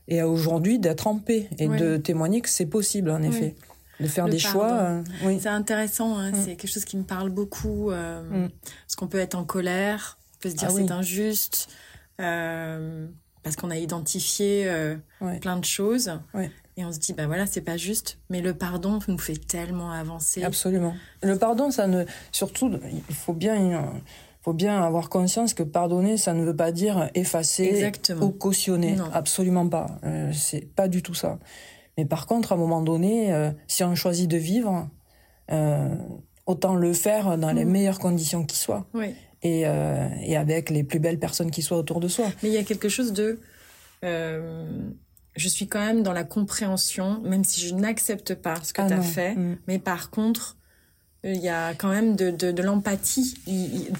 [0.09, 3.55] et aujourd'hui d'être en paix et de témoigner que c'est possible en effet.
[3.99, 4.73] De faire des choix.
[4.73, 5.39] Euh, oui.
[5.41, 6.35] C'est intéressant, hein, mm.
[6.35, 7.89] c'est quelque chose qui me parle beaucoup.
[7.89, 11.69] Euh, parce qu'on peut être en colère, on peut se dire ah c'est injuste.
[12.17, 14.71] Parce qu'on a identifié
[15.41, 16.11] plein de choses.
[16.77, 18.19] Et on se dit, ben voilà, c'est pas juste.
[18.29, 20.43] Mais le pardon nous fait tellement avancer.
[20.43, 20.93] Absolument.
[21.23, 22.05] Le pardon, ça ne.
[22.31, 22.71] Surtout,
[23.09, 23.91] il faut bien.
[24.41, 28.95] faut bien avoir conscience que pardonner, ça ne veut pas dire effacer ou cautionner.
[29.11, 29.87] Absolument pas.
[30.03, 31.39] Euh, c'est pas du tout ça.
[31.97, 34.87] Mais par contre, à un moment donné, euh, si on choisit de vivre,
[36.45, 37.69] autant le faire dans les mm.
[37.69, 38.85] meilleures conditions qui soient.
[38.93, 42.25] Oui et, euh, et, avec les plus belles personnes qui soient autour de soi.
[42.43, 43.39] Mais il y a quelque chose de...
[44.03, 44.89] Euh,
[45.37, 48.87] je suis quand même dans la compréhension, même si je n'accepte pas ce que ah
[48.87, 49.57] tu as fait, mm.
[49.67, 50.57] mais par contre,
[51.23, 53.35] il y a quand même de, de, de l'empathie.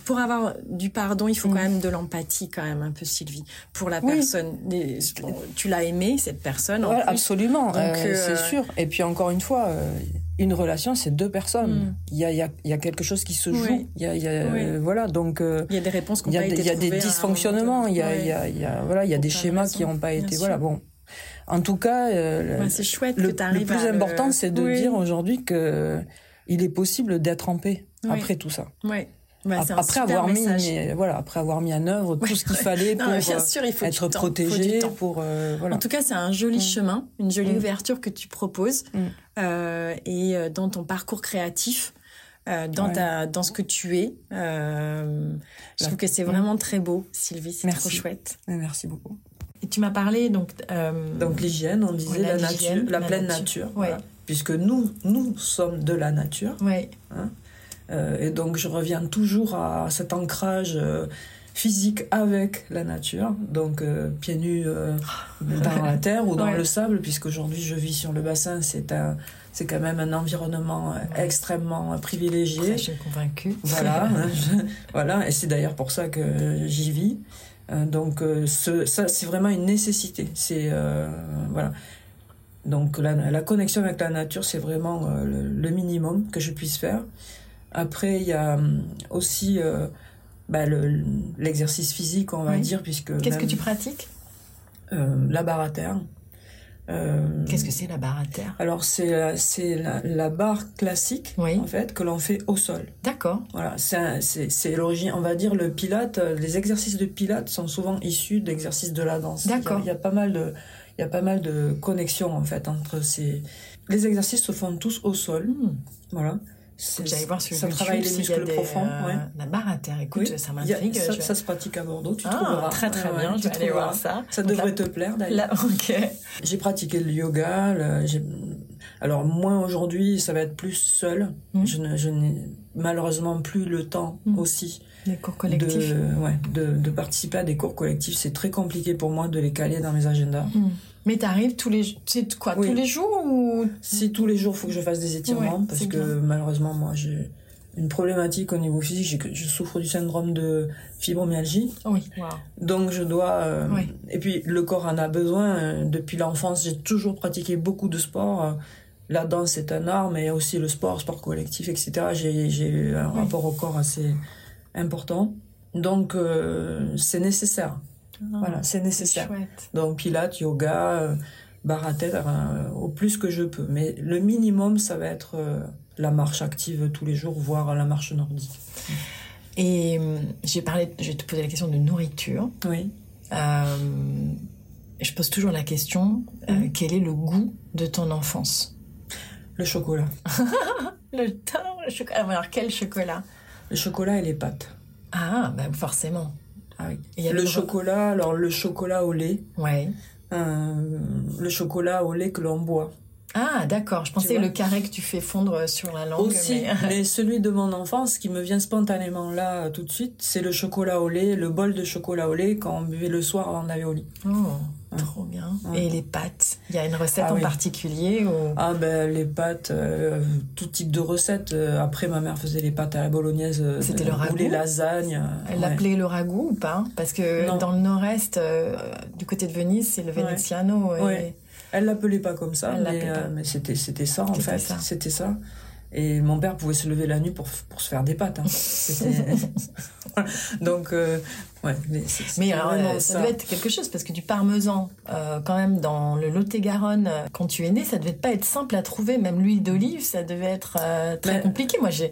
[0.06, 1.70] Pour avoir du pardon, il faut quand mm.
[1.72, 4.58] même de l'empathie, quand même, un peu, Sylvie, pour la personne.
[5.56, 6.86] Tu l'as aimé, cette personne.
[6.86, 8.66] En Absolument, euh, c'est euh, sûr.
[8.78, 9.70] Et puis, encore une fois,
[10.40, 11.74] une relation, c'est deux personnes.
[11.74, 11.96] Mm.
[12.12, 13.90] Il, y a, il, y a, quelque chose qui se joue.
[13.96, 15.42] Il, y a, il y a voilà, donc.
[15.42, 17.88] Euh, il y a des réponses qui n'ont pas été Il y a des dysfonctionnements.
[17.88, 20.36] Y a, voilà, il y a des schémas qui n'ont pas été.
[20.38, 20.82] Voilà, bon.
[21.48, 25.44] En tout cas, euh, c'est chouette le, que le plus important, c'est de dire aujourd'hui
[25.44, 26.02] que
[26.48, 28.68] il est possible d'être en paix après tout ça.
[28.84, 29.10] Ouais.
[29.48, 30.46] Bah, après avoir mis,
[30.96, 33.86] voilà, après avoir mis en œuvre tout ce qu'il fallait pour euh, sûr, il faut
[33.86, 35.76] être protégé, pour euh, voilà.
[35.76, 36.62] En tout cas, c'est un joli mm.
[36.62, 37.58] chemin, une jolie mm.
[37.58, 39.00] ouverture que tu proposes mm.
[39.40, 41.94] euh, et dans ton parcours créatif.
[42.48, 47.06] Euh, dans ta dans ce que tu es je trouve que c'est vraiment très beau
[47.12, 49.18] Sylvie c'est trop chouette merci beaucoup
[49.64, 50.52] et tu m'as parlé donc
[51.20, 53.98] donc l'hygiène on disait la, nature la, pleine nature, voilà.
[54.26, 56.90] puisque nous nous sommes de la nature ouais.
[57.12, 57.30] Hein
[57.90, 61.06] euh, et donc je reviens toujours à cet ancrage euh,
[61.54, 64.66] physique avec la nature, donc euh, pieds nus
[65.42, 69.18] dans la terre ou dans le sable, puisqu'aujourd'hui je vis sur le bassin, c'est un,
[69.54, 72.74] c'est quand même un environnement extrêmement privilégié.
[72.78, 73.56] je suis convaincue.
[73.64, 74.10] Voilà,
[74.94, 77.18] voilà, et c'est d'ailleurs pour ça que j'y vis.
[77.70, 80.30] Donc ce, ça, c'est vraiment une nécessité.
[80.34, 80.72] C'est
[81.50, 81.74] voilà.
[82.66, 87.02] Donc la, la, connexion avec la nature, c'est vraiment le, minimum que je puisse faire.
[87.72, 89.88] Après, il y a hum, aussi euh,
[90.50, 90.66] bah,
[91.38, 93.18] l'exercice physique, on va dire, puisque...
[93.22, 94.08] Qu'est-ce que tu pratiques?
[94.94, 96.00] Euh, La barre à terre.
[96.90, 98.56] Euh, Qu'est-ce que c'est la barre à terre?
[98.60, 102.86] Alors c'est c'est la, la, barre classique en fait que l'on fait au sol.
[103.04, 103.42] D'accord.
[103.54, 105.12] Voilà, c'est l'origine.
[105.14, 106.20] On va dire le pilate.
[106.38, 109.48] Les exercices de pilate sont souvent issus d'exercices de la danse.
[109.48, 109.80] D'accord.
[109.82, 110.54] Il, y a pas mal de
[110.98, 113.44] il y a pas mal de connexions en fait entre ces.
[113.90, 115.48] Les exercices se font tous au sol.
[115.48, 115.76] Hmm.
[116.12, 116.40] Voilà.
[117.28, 118.86] Voir ça travaille les muscles profonds.
[118.86, 119.16] Euh, ouais.
[119.38, 120.96] La barre à terre, écoute, ça m'intrigue.
[120.96, 122.70] Ça, ça, se pratique à Bordeaux, tu ah, trouveras.
[122.70, 124.24] Très très bien, je vais aller voir ça.
[124.30, 125.48] Ça devrait te plaire d'ailleurs.
[125.68, 125.94] Ok.
[126.44, 127.76] J'ai pratiqué le yoga,
[129.02, 131.34] alors moins aujourd'hui, ça va être plus seul.
[131.54, 131.66] Mmh.
[131.66, 132.36] Je, n'ai
[132.76, 134.40] malheureusement plus le temps mmh.
[134.40, 134.82] aussi.
[135.06, 135.94] Des cours collectifs.
[135.94, 138.16] De, ouais, de, participer à des cours collectifs.
[138.16, 140.46] C'est très compliqué pour moi de les caler dans mes agendas.
[140.54, 140.70] Mmh.
[141.08, 141.84] Mais t'arrives tous les
[142.38, 143.66] quoi tous les jours ou?
[143.82, 146.92] Si tous les jours, il faut que je fasse des étirements parce que malheureusement moi
[146.96, 147.32] j'ai
[147.78, 149.34] une problématique au niveau physique.
[149.34, 150.68] Je, souffre du syndrome de
[151.00, 151.74] fibromyalgie.
[151.86, 152.10] Oui.
[152.60, 153.32] Donc je dois.
[153.44, 153.68] Euh,
[154.10, 155.86] et puis le corps en a besoin.
[155.86, 158.58] Depuis l'enfance, j'ai toujours pratiqué beaucoup de sport.
[159.08, 162.08] La danse est un art, mais aussi le sport, sport collectif, etc.
[162.12, 164.14] J'ai un rapport au corps assez
[164.76, 165.34] important.
[165.74, 167.80] Donc euh, c'est nécessaire.
[168.22, 169.30] Ah, voilà, c'est nécessaire.
[169.74, 171.16] Donc pilates, yoga, euh,
[171.64, 172.16] barre à tête,
[172.76, 173.66] au plus que je peux.
[173.70, 175.38] Mais le minimum, ça va être
[175.98, 178.60] la marche active tous les jours, voire la marche nordique.
[179.58, 182.50] Et euh, j'ai parlé, je vais te poser la question de nourriture.
[182.66, 182.92] Oui.
[183.34, 183.78] Euh,
[185.02, 186.72] je pose toujours la question euh, mhm.
[186.72, 188.78] quel est le goût de ton enfance?
[189.56, 190.06] Le chocolat.
[191.14, 192.30] le temps, le chocolat.
[192.30, 193.24] Alors quel chocolat?
[193.72, 194.70] Le chocolat et les pâtes.
[195.12, 196.34] Ah, bah forcément.
[196.80, 197.30] Ah oui.
[197.32, 199.40] le chocolat, alors le chocolat au lait.
[199.58, 199.90] Ouais.
[200.32, 202.92] le chocolat au lait que l'on boit.
[203.34, 204.06] Ah, d'accord.
[204.06, 206.22] Je pensais le carré que tu fais fondre sur la langue.
[206.22, 207.04] Aussi, mais...
[207.04, 211.02] celui de mon enfance qui me vient spontanément là tout de suite, c'est le chocolat
[211.02, 213.84] au lait, le bol de chocolat au lait quand on buvait le soir avant d'aller
[213.84, 214.06] au lit.
[214.26, 214.30] Oh,
[214.96, 215.52] trop bien.
[215.76, 218.54] Et les pâtes Il y a une recette ah en particulier ou...
[218.56, 220.24] Ah ben les pâtes, euh,
[220.56, 221.54] tout type de recettes.
[221.54, 223.62] Euh, après, ma mère faisait les pâtes à la bolognaise.
[223.62, 224.34] Euh, C'était le ragoût?
[224.34, 225.22] Ou les lasagnes.
[225.52, 226.84] Elle l'appelait le ragoût ou pas?
[226.96, 228.40] Parce que dans le nord-est,
[229.18, 230.96] du côté de Venise, c'est le veneziano.
[230.96, 231.36] Et...
[231.72, 235.36] Elle l'appelait pas comme ça, euh, mais, c'était c'était ça en fait, c'était ça.
[235.94, 238.40] Et mon père pouvait se lever la nuit pour, pour se faire des pâtes.
[238.40, 240.24] Hein.
[240.62, 241.20] Donc, euh,
[241.64, 241.76] ouais.
[242.38, 246.16] Mais, alors, euh, ça, devait être quelque chose, parce que du parmesan, quand même, dans
[246.16, 249.18] le Lot-et-Garonne, quand tu es né, ça devait pas être simple à trouver.
[249.18, 250.78] Même l'huile d'olive, ça devait être
[251.22, 251.78] très compliqué.
[251.80, 252.12] Moi, j'ai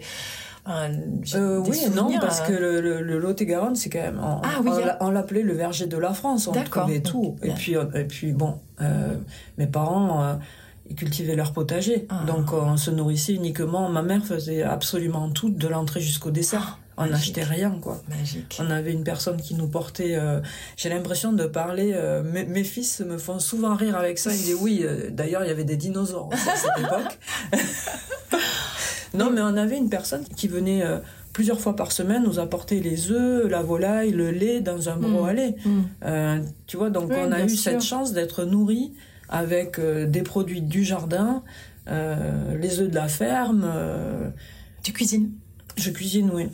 [0.68, 4.20] euh, oui non, parce que le, le, Lot-et-Garonne, c'est quand même.
[4.20, 7.36] On, ah on, l'appelait le verger de la France, on trouvait tout.
[7.44, 9.16] Et puis, et puis bon, euh,
[9.58, 10.38] mes parents.
[10.86, 12.08] Euh, ils cultivaient leur potager.
[12.10, 12.24] Ah.
[12.26, 13.90] Donc on se nourrissait uniquement.
[13.90, 16.80] Ma mère faisait absolument tout, de l'entrée jusqu'au dessert.
[16.98, 18.02] Ah, on n'achetait rien, quoi.
[18.08, 18.58] Magique.
[18.60, 20.18] On avait une personne qui nous portait.
[20.78, 21.94] J'ai l'impression de parler.
[22.24, 24.32] Mes, mes, fils me font souvent rire avec ça.
[24.32, 24.86] Ils disent oui.
[25.12, 27.20] D'ailleurs, il y avait des dinosaures à cette époque.
[29.16, 31.00] Non, mais on avait une personne qui venait euh,
[31.34, 35.28] plusieurs fois par semaine nous apporter les œufs, la volaille, le lait dans un broc
[35.30, 35.56] à lait.
[35.64, 35.82] Mm.
[36.04, 38.94] Euh, tu vois, donc on a eu cette chance d'être nourris
[39.30, 41.44] avec euh, des produits du jardin,
[41.88, 43.72] les œufs de la ferme.
[44.82, 45.32] Tu cuisines?
[45.78, 46.48] Je cuisine, oui.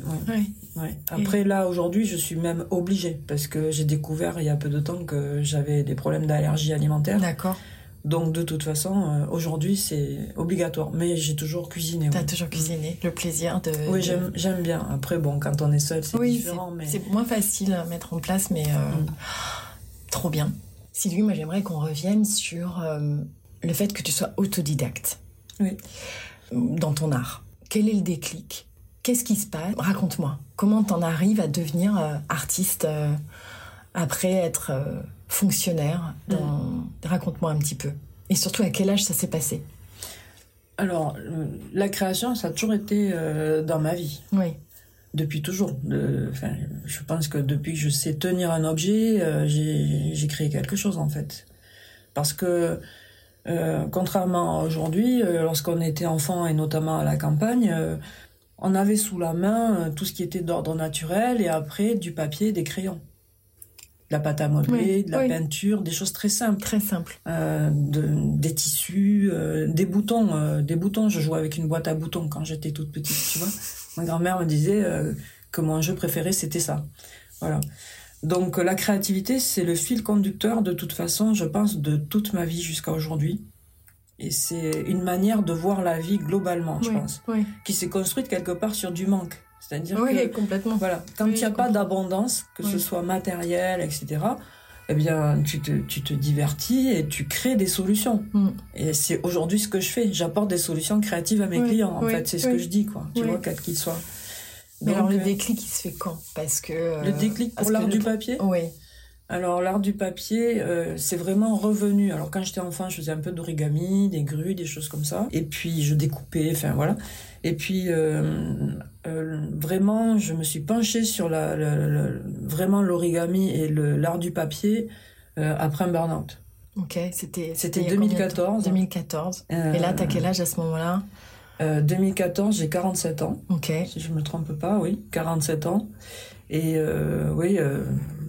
[1.10, 4.70] Après, là, aujourd'hui, je suis même obligée parce que j'ai découvert il y a peu
[4.70, 7.20] de temps que j'avais des problèmes d'allergie alimentaire.
[7.20, 7.58] D'accord.
[8.04, 10.92] Donc de toute façon, euh, aujourd'hui c'est obligatoire.
[10.92, 12.10] Mais j'ai toujours cuisiné.
[12.10, 13.72] T'as toujours cuisiné, le plaisir de.
[13.90, 14.88] Oui, j'aime bien.
[14.90, 16.72] Après, bon, quand on est seul, c'est différent.
[16.72, 16.86] Mais...
[16.88, 19.06] C'est moins facile à mettre en place, mais euh, mm.
[20.10, 20.52] trop bien.
[20.92, 23.18] Sylvie, moi j'aimerais qu'on revienne sur euh,
[23.64, 25.20] le fait que tu sois autodidacte.
[25.60, 25.78] Oui.
[26.52, 27.44] Dans ton art.
[27.70, 28.68] Quel est le déclic?
[29.04, 29.74] Qu'est-ce qui se passe?
[29.78, 30.38] Raconte-moi.
[30.56, 32.88] Comment t'en arrives à devenir artiste
[33.94, 34.72] après être
[35.28, 36.36] fonctionnaire mm.
[37.06, 37.92] Raconte-moi un petit peu.
[38.30, 39.64] Et surtout, à quel âge ça s'est passé?
[40.78, 44.22] Alors, euh, la création, ça a toujours été euh, dans ma vie.
[44.32, 44.54] Oui.
[45.14, 45.78] Depuis toujours.
[45.90, 50.98] je pense que depuis que je sais tenir un objet, euh, j'ai créé quelque chose,
[50.98, 51.46] en fait.
[52.14, 52.80] Parce que,
[53.92, 57.76] contrairement à aujourd'hui, lorsqu'on était enfant, et notamment à la campagne,
[58.58, 62.52] on avait sous la main tout ce qui était d'ordre naturel, et après, du papier,
[62.52, 63.00] des crayons
[64.12, 66.62] de la pâte à modeler, de la peinture, des choses très simples.
[66.62, 67.20] Très simples.
[67.28, 70.36] Euh, des tissus, euh, des boutons.
[70.36, 71.08] Euh, des boutons.
[71.08, 73.48] Je jouais avec une boîte à boutons quand j'étais toute petite, tu vois.
[73.98, 74.86] Ma grand-mère me disait
[75.52, 76.86] que mon jeu préféré, c'était ça.
[77.40, 77.60] Voilà.
[78.24, 82.46] Donc la créativité, c'est le fil conducteur de toute façon, je pense, de toute ma
[82.46, 83.44] vie jusqu'à aujourd'hui.
[84.20, 87.24] Et c'est une manière de voir la vie globalement, je pense,
[87.66, 89.42] qui s'est construite quelque part sur du manque.
[89.60, 90.76] C'est-à-dire que complètement.
[90.78, 94.20] Voilà, quand il n'y a pas d'abondance, que ce soit matériel, etc.,
[94.92, 98.24] eh bien, tu te, tu te divertis et tu crées des solutions.
[98.34, 98.50] Mm.
[98.76, 100.12] Et c'est aujourd'hui ce que je fais.
[100.12, 101.96] J'apporte des solutions créatives à mes clients.
[101.96, 103.08] En fait, c'est ce que je dis, quoi.
[103.16, 104.00] Tu vois, quel qu'il soit.
[104.84, 106.20] Mais alors, le euh, déclic, il se fait quand?
[106.34, 106.74] Parce que.
[106.74, 108.38] le euh, déclic pour l'art du papier?
[108.42, 108.62] Oui.
[109.32, 112.12] Alors l'art du papier, euh, c'est vraiment revenu.
[112.12, 115.28] Alors quand j'étais enfant, je faisais un peu d'origami, des grues, des choses comme ça.
[115.32, 116.98] Et puis je découpais, enfin voilà.
[117.46, 118.74] Et puis euh,
[119.08, 121.56] euh, vraiment, je me suis penchée sur la,
[122.42, 124.90] vraiment l'origami et l'art du papier
[125.38, 126.42] après un burn-out.
[126.76, 128.66] Ok, c'était c'était 2014.
[128.66, 129.46] 2014.
[129.50, 131.04] Et là, tu as quel âge à ce moment-là?
[131.62, 133.38] 2014, j'ai 47 ans.
[133.50, 133.72] Ok.
[133.86, 135.88] Si je me trompe pas, oui, 47 ans.
[136.52, 136.78] Et
[137.34, 137.58] oui,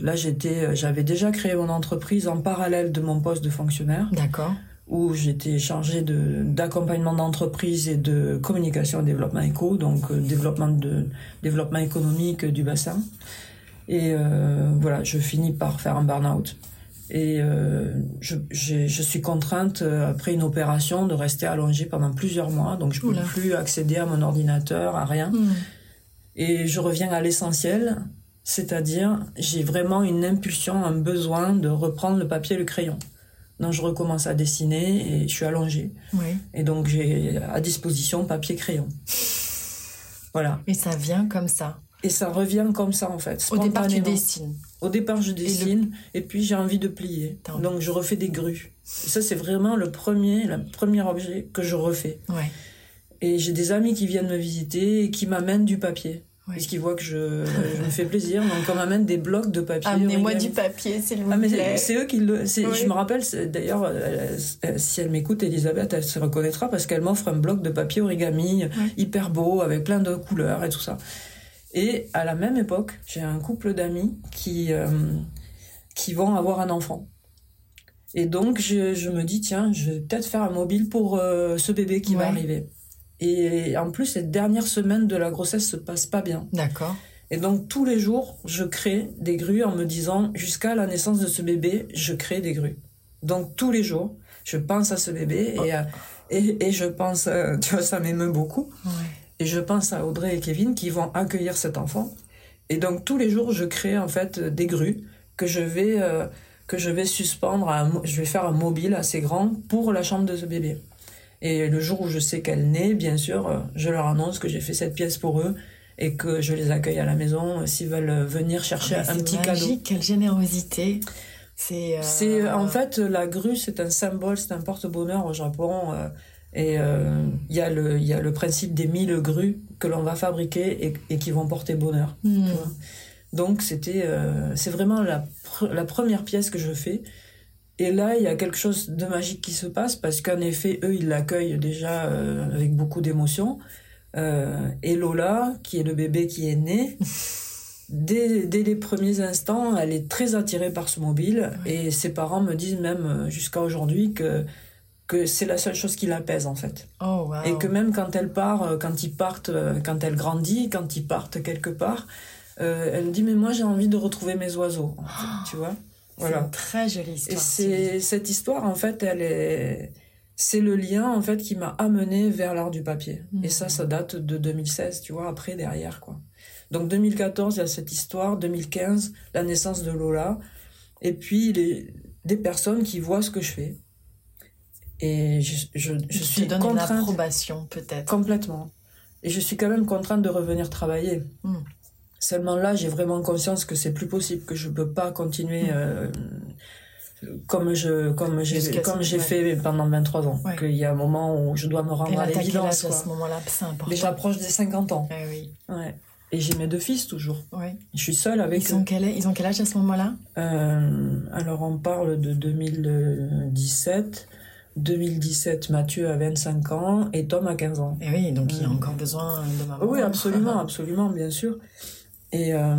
[0.00, 4.08] là j'étais, j'avais déjà créé mon entreprise en parallèle de mon poste de fonctionnaire.
[4.12, 4.54] D'accord
[4.92, 11.06] où j'étais chargée d'accompagnement d'entreprise et de communication et développement éco, donc euh, développement, de,
[11.42, 13.00] développement économique du bassin.
[13.88, 16.56] Et euh, voilà, je finis par faire un burn-out.
[17.08, 22.76] Et euh, je, je, suis contrainte, après une opération, de rester allongée pendant plusieurs mois.
[22.76, 25.30] Donc, je ne peux plus accéder à mon ordinateur, à rien.
[25.30, 25.52] Hmm.
[26.36, 28.02] Et je reviens à l'essentiel,
[28.44, 32.98] c'est-à-dire, j'ai vraiment une impulsion, un besoin de reprendre le papier et le crayon.
[33.60, 35.92] Donc je recommence à dessiner et je suis allongée.
[36.52, 38.88] Et donc j'ai à disposition papier crayon.
[40.34, 40.60] Voilà.
[40.66, 41.78] Et ça vient comme ça.
[42.02, 43.46] Et ça revient comme ça en fait.
[43.52, 44.56] Au départ tu dessines.
[44.80, 47.38] Au départ je dessine et, puis j'ai envie de plier.
[47.62, 48.72] Donc je refais des grues.
[49.04, 52.18] Et ça c'est vraiment le premier, le premier objet que je refais.
[52.28, 52.50] Ouais.
[53.22, 56.24] Et j'ai des amis qui viennent me visiter et qui m'amènent du papier.
[56.48, 56.56] Oui.
[56.56, 58.42] Parce qu'ils voient que je, me fais plaisir.
[58.42, 59.88] Donc, on m'amène des blocs de papier.
[59.88, 61.76] Amenez-moi du papier, s'il vous ah, plaît.
[61.76, 62.44] C'est eux qui le.
[62.44, 63.90] Je me rappelle, d'ailleurs,
[64.76, 68.64] si elle m'écoute, Elisabeth, elle se reconnaîtra parce qu'elle m'offre un bloc de papier origami
[68.96, 70.98] hyper beau, avec plein de couleurs et tout ça.
[71.74, 74.86] Et à la même époque, j'ai un couple d'amis qui, euh,
[75.94, 77.08] qui vont avoir un enfant.
[78.14, 81.56] Et donc, je, je, me dis, tiens, je vais peut-être faire un mobile pour euh,
[81.56, 82.66] ce bébé qui va arriver.
[83.24, 86.48] Et en plus, cette dernière semaine de la grossesse se passe pas bien.
[86.52, 86.96] D'accord.
[87.30, 91.20] Et donc, tous les jours, je crée des grues en me disant, jusqu'à la naissance
[91.20, 92.76] de ce bébé, je crée des grues.
[93.22, 97.28] Donc, tous les jours, je pense à ce bébé et, et, et, je pense,
[97.62, 98.70] tu vois, ça m'émeut beaucoup.
[99.38, 102.12] Et je pense à Audrey et Kevin qui vont accueillir cet enfant.
[102.70, 105.04] Et donc, tous les jours, je crée en fait des grues
[105.36, 106.26] que je vais, euh,
[106.66, 110.24] que je vais suspendre, à, je vais faire un mobile assez grand pour la chambre
[110.24, 110.78] de ce bébé.
[111.42, 114.46] Et le jour où je sais qu'elle naît, bien sûr, euh, je leur annonce que
[114.46, 115.56] j'ai fait cette pièce pour eux
[115.98, 119.10] et que je les accueille à la maison euh, s'ils veulent euh, venir chercher ah,
[119.10, 119.76] un petit cadeau.
[119.84, 121.00] Quelle générosité.
[121.56, 125.92] C'est c'est en fait la grue, c'est un symbole, c'est un porte-bonheur au Japon.
[126.54, 130.14] et il y a le y a le principe des mille grues que l'on va
[130.14, 132.16] fabriquer et, et, qui vont porter bonheur.
[132.24, 132.46] Hmm.
[133.34, 134.08] Donc c'était
[134.54, 135.26] c'est vraiment la
[135.70, 137.02] la première pièce que je fais
[137.78, 140.78] et là, il y a quelque chose de magique qui se passe parce qu'en effet,
[140.84, 143.58] eux, ils l'accueillent déjà euh, avec beaucoup d'émotion.
[144.16, 146.98] Euh, et Lola, qui est le bébé qui est né,
[147.88, 151.50] dès, dès, les premiers instants, elle est très attirée par ce mobile.
[151.64, 154.44] Et ses parents me disent même euh, jusqu'à aujourd'hui que
[155.08, 156.88] que c'est la seule chose qui l'apaise en fait.
[157.02, 157.42] Oh, wow.
[157.44, 159.50] Et que même quand elle part, quand ils partent,
[159.84, 162.06] quand elle grandit, quand ils partent quelque part,
[162.56, 164.96] elle me dit mais moi j'ai envie de retrouver mes oiseaux,
[165.50, 165.74] tu vois.
[166.28, 166.48] Voilà.
[166.52, 167.36] très jolie histoire.
[167.36, 169.92] Et c'est cette histoire en fait, elle est
[170.34, 173.22] c'est le lien en fait qui m'a amené vers l'art du papier.
[173.42, 176.20] Et ça, ça date de 2016, tu vois, après derrière quoi.
[176.70, 180.38] Donc 2014, il y a cette histoire, 2015, la naissance de Lola,
[181.02, 181.94] et puis les,
[182.24, 183.76] des personnes qui voient ce que je fais.
[185.00, 186.90] Et je, je, je suis te contrainte.
[186.90, 188.08] Une approbation peut-être.
[188.08, 188.72] Complètement.
[189.22, 191.22] Et je suis quand même contrainte de revenir travailler.
[191.42, 191.58] Hmm.
[192.22, 195.74] Seulement là, j'ai vraiment conscience que c'est plus possible, que je peux pas continuer hmm.
[195.74, 196.06] euh,
[197.48, 200.40] comme je comme j'ai comme j'ai fait pendant 23 ans.
[200.56, 202.84] Qu'il y a un moment où je dois me rendre à l'évidence.
[202.84, 203.86] À ce moment-là, c'est important.
[203.90, 205.08] Mais j'approche des 50 ans.
[205.10, 205.50] Eh oui.
[205.68, 205.96] Ouais.
[206.30, 207.38] Et j'ai mes deux fils toujours.
[207.92, 210.14] Je suis seule avec ils Ont quel, ils ont quel âge à ce moment-là?
[210.38, 214.28] Euh, Alors on parle de 2017.
[214.76, 217.98] 2017, Mathieu a 25 ans et Tom a 15 ans.
[218.00, 219.84] Et eh oui, donc il a encore besoin de maman.
[219.84, 221.58] Oui, absolument, absolument, bien sûr.
[222.32, 222.76] Et euh,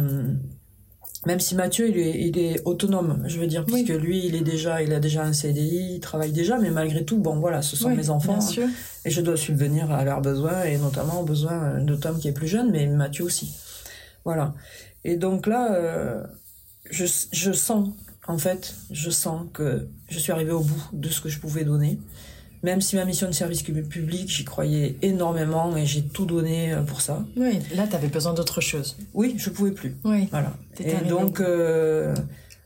[1.26, 4.42] même si Mathieu, il est, il est autonome, je veux dire, puisque lui, il est
[4.42, 7.76] déjà, il a déjà un CDI, il travaille déjà, mais malgré tout, bon, voilà, ce
[7.76, 8.40] sont mes enfants.
[9.06, 12.34] et je dois subvenir à leurs besoins, et notamment aux besoins de Tom qui est
[12.34, 13.54] plus jeune, mais Mathieu aussi.
[14.26, 14.54] Voilà.
[15.04, 16.24] Et donc là, euh,
[16.90, 17.90] je, je sens,
[18.28, 21.64] en fait, je sens que je suis arrivée au bout de ce que je pouvais
[21.64, 22.00] donner
[22.64, 26.82] même si ma mission de service public, j'y croyais énormément et j'ai tout donné euh,
[26.82, 27.24] pour ça.
[27.36, 28.96] Oui, là, tu avais besoin d'autre chose.
[29.14, 29.96] Oui, je pouvais plus.
[30.06, 30.28] Oui.
[30.32, 30.54] Voilà.
[30.80, 32.16] Et donc, euh,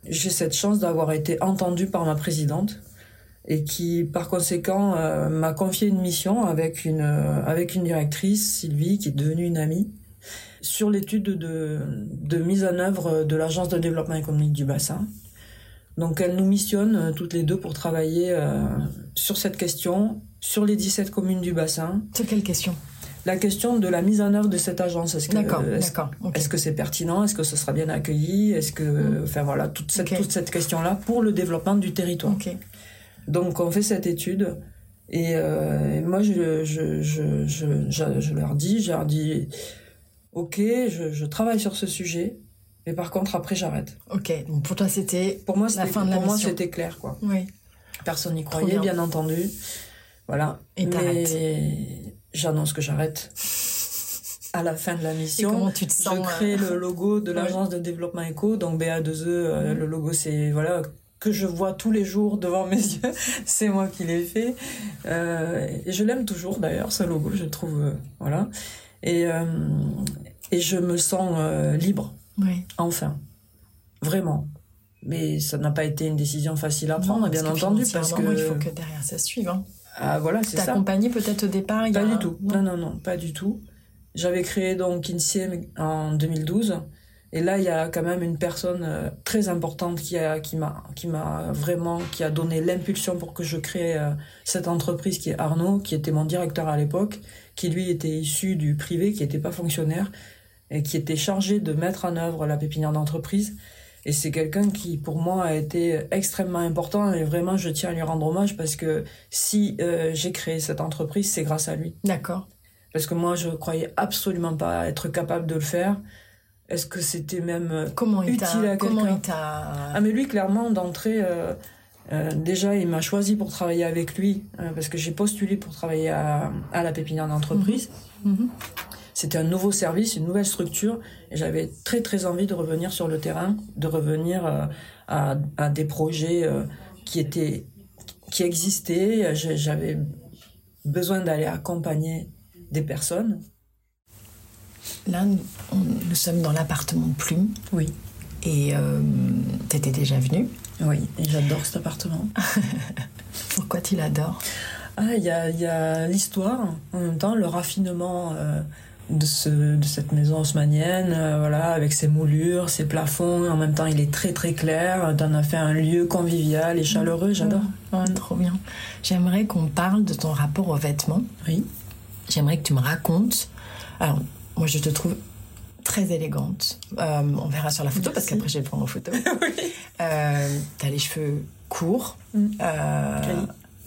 [0.07, 2.79] j'ai cette chance d'avoir été entendue par ma présidente
[3.47, 8.99] et qui, par conséquent, euh, m'a confié une mission avec une, avec une directrice, Sylvie,
[8.99, 9.89] qui est devenue une amie,
[10.61, 11.79] sur l'étude de,
[12.21, 15.07] de mise en œuvre de l'Agence de développement économique du bassin.
[15.97, 18.65] Donc elle nous missionne euh, toutes les deux pour travailler euh,
[19.15, 22.01] sur cette question, sur les 17 communes du bassin.
[22.15, 22.75] Sur quelle question?
[23.25, 25.15] La question de la mise en œuvre de cette agence.
[25.15, 25.37] Est-ce que,
[26.35, 27.23] est-ce, que c'est pertinent?
[27.23, 28.53] Est-ce que ce sera bien accueilli?
[28.53, 29.23] Est-ce que, mm.
[29.23, 32.37] enfin voilà, toute cette, toute cette question-là pour le développement du territoire.
[33.27, 34.55] Donc on fait cette étude
[35.09, 39.47] et, euh, moi je, je, je, je, leur dis, je leur dis,
[40.33, 42.39] ok, je, travaille sur ce sujet,
[42.87, 43.97] mais par contre après j'arrête.
[44.09, 46.97] Ok, donc pour toi c'était pour moi la fin de la Pour moi c'était clair
[46.97, 47.19] quoi.
[47.21, 47.45] Oui.
[48.05, 48.97] Personne n'y croyait, bien.
[48.97, 49.49] entendu.
[50.27, 50.59] Voilà.
[50.77, 50.87] Et
[52.33, 53.29] j'annonce que j'arrête
[54.53, 55.51] à la fin de la mission.
[55.51, 58.81] comment tu te sens Je crée euh, le logo de l'agence de développement éco, donc
[58.81, 59.23] BA2E.
[59.27, 60.81] Euh, le logo, c'est voilà
[61.19, 63.11] que je vois tous les jours devant mes yeux.
[63.45, 64.55] c'est moi qui l'ai fait.
[65.05, 67.93] Euh, et je l'aime toujours d'ailleurs, ce logo, je trouve.
[68.19, 68.47] voilà.
[69.03, 69.25] Et,
[70.51, 71.37] et je me sens
[71.79, 72.13] libre.
[72.37, 72.65] Oui.
[72.77, 73.19] Enfin.
[74.01, 74.47] Vraiment.
[75.03, 78.37] Mais ça n'a pas été une décision facile à prendre, bien entendu, parce que il
[78.37, 79.49] faut que derrière ça suive.
[79.49, 79.63] Hein.
[79.95, 80.67] Ah, voilà, c'est ça.
[80.67, 82.37] T'accompagner peut-être au départ Pas du tout.
[82.41, 82.61] Non.
[82.61, 83.61] non, non, pas du tout.
[84.15, 85.11] J'avais créé donc
[85.77, 86.81] en 2012.
[87.33, 90.55] Et là, il y a quand même une personne euh, très importante qui a, qui
[90.55, 94.11] m'a, qui m'a vraiment, qui a donné l'impulsion pour que je crée euh,
[94.45, 97.19] cette entreprise qui est Arnaud, qui était mon directeur à l'époque,
[97.55, 100.09] qui lui était issu du privé, qui n'était pas fonctionnaire
[100.71, 103.57] et qui était chargé de mettre en œuvre la pépinière d'entreprise.
[104.05, 107.93] Et c'est quelqu'un qui, pour moi, a été extrêmement important et vraiment, je tiens à
[107.93, 111.93] lui rendre hommage parce que si euh, j'ai créé cette entreprise, c'est grâce à lui.
[112.05, 112.47] D'accord.
[112.93, 115.99] Parce que moi, je croyais absolument pas être capable de le faire.
[116.69, 118.77] Est-ce que c'était même euh, comment utile à quelqu'un?
[118.77, 119.35] Comment il t'a...
[119.93, 121.53] Ah, mais lui, clairement, d'entrée, euh,
[122.33, 126.51] déjà, il m'a choisi pour travailler avec lui parce que j'ai postulé pour travailler à,
[126.71, 127.89] la pépinière d'entreprise.
[128.23, 128.31] Mhm.
[128.31, 128.49] Mhm.
[129.17, 130.99] C'était un nouveau service, une nouvelle structure,
[131.31, 134.67] et j'avais très très envie de revenir sur le terrain, de revenir euh,
[135.07, 136.65] à, des projets euh,
[137.03, 137.65] qui étaient
[138.29, 139.33] qui existaient.
[139.33, 139.97] J'avais
[140.85, 142.29] besoin d'aller accompagner
[142.69, 143.41] des personnes.
[145.07, 147.47] Là, nous, sommes dans l'appartement de Plume.
[147.73, 147.91] Oui.
[148.43, 149.01] Et euh,
[149.67, 150.47] tu étais déjà venue.
[150.81, 152.29] Oui, et j'adore cet appartement.
[153.55, 154.37] Pourquoi tu l'adores?
[154.95, 158.35] Ah, il y a, l'histoire, en même temps, le raffinement
[159.09, 163.49] de, ce, de cette maison haussmannienne, euh, voilà, avec ses moulures, ses plafonds.
[163.49, 165.15] En même temps, il est très très clair.
[165.17, 167.33] T'en as fait un lieu convivial et chaleureux.
[167.33, 167.61] J'adore.
[168.15, 168.57] trop bien.
[169.03, 171.21] J'aimerais qu'on parle de ton rapport aux vêtements.
[171.47, 171.63] Oui.
[172.29, 173.49] J'aimerais que tu me racontes.
[173.99, 174.19] Alors,
[174.57, 175.15] moi, je te trouve
[175.83, 176.79] très élégante.
[176.97, 179.11] Euh, on verra sur la photo parce qu'après, je vais prendre en photo.
[179.41, 179.73] oui.
[180.01, 182.49] Euh, t'as les cheveux courts, mm.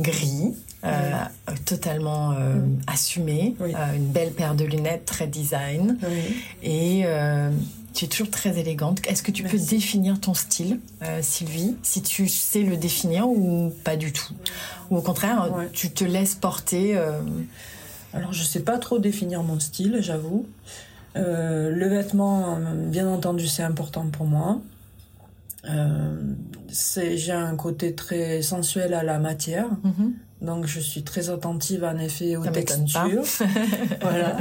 [0.01, 0.55] gris.
[0.83, 1.13] Euh,
[1.67, 2.55] totalement euh,
[2.87, 5.99] assumée, euh, une belle paire de lunettes, très design.
[6.63, 7.05] Et
[7.93, 9.01] tu es toujours très élégante.
[9.07, 10.81] Est-ce que tu peux définir ton style,
[11.21, 14.33] Sylvie, si tu sais le définir ou pas du tout?
[14.91, 16.99] Ou au contraire, tu te laisses porter
[18.15, 20.47] Alors, je sais pas trop définir mon style, j'avoue.
[21.15, 24.61] le vêtement, bien entendu, c'est important pour moi.
[25.65, 29.67] j'ai un côté très sensuel à la matière.
[29.85, 30.13] Mm-hmm.
[30.41, 33.25] Donc je suis très attentive en effet aux textures,
[34.01, 34.39] voilà,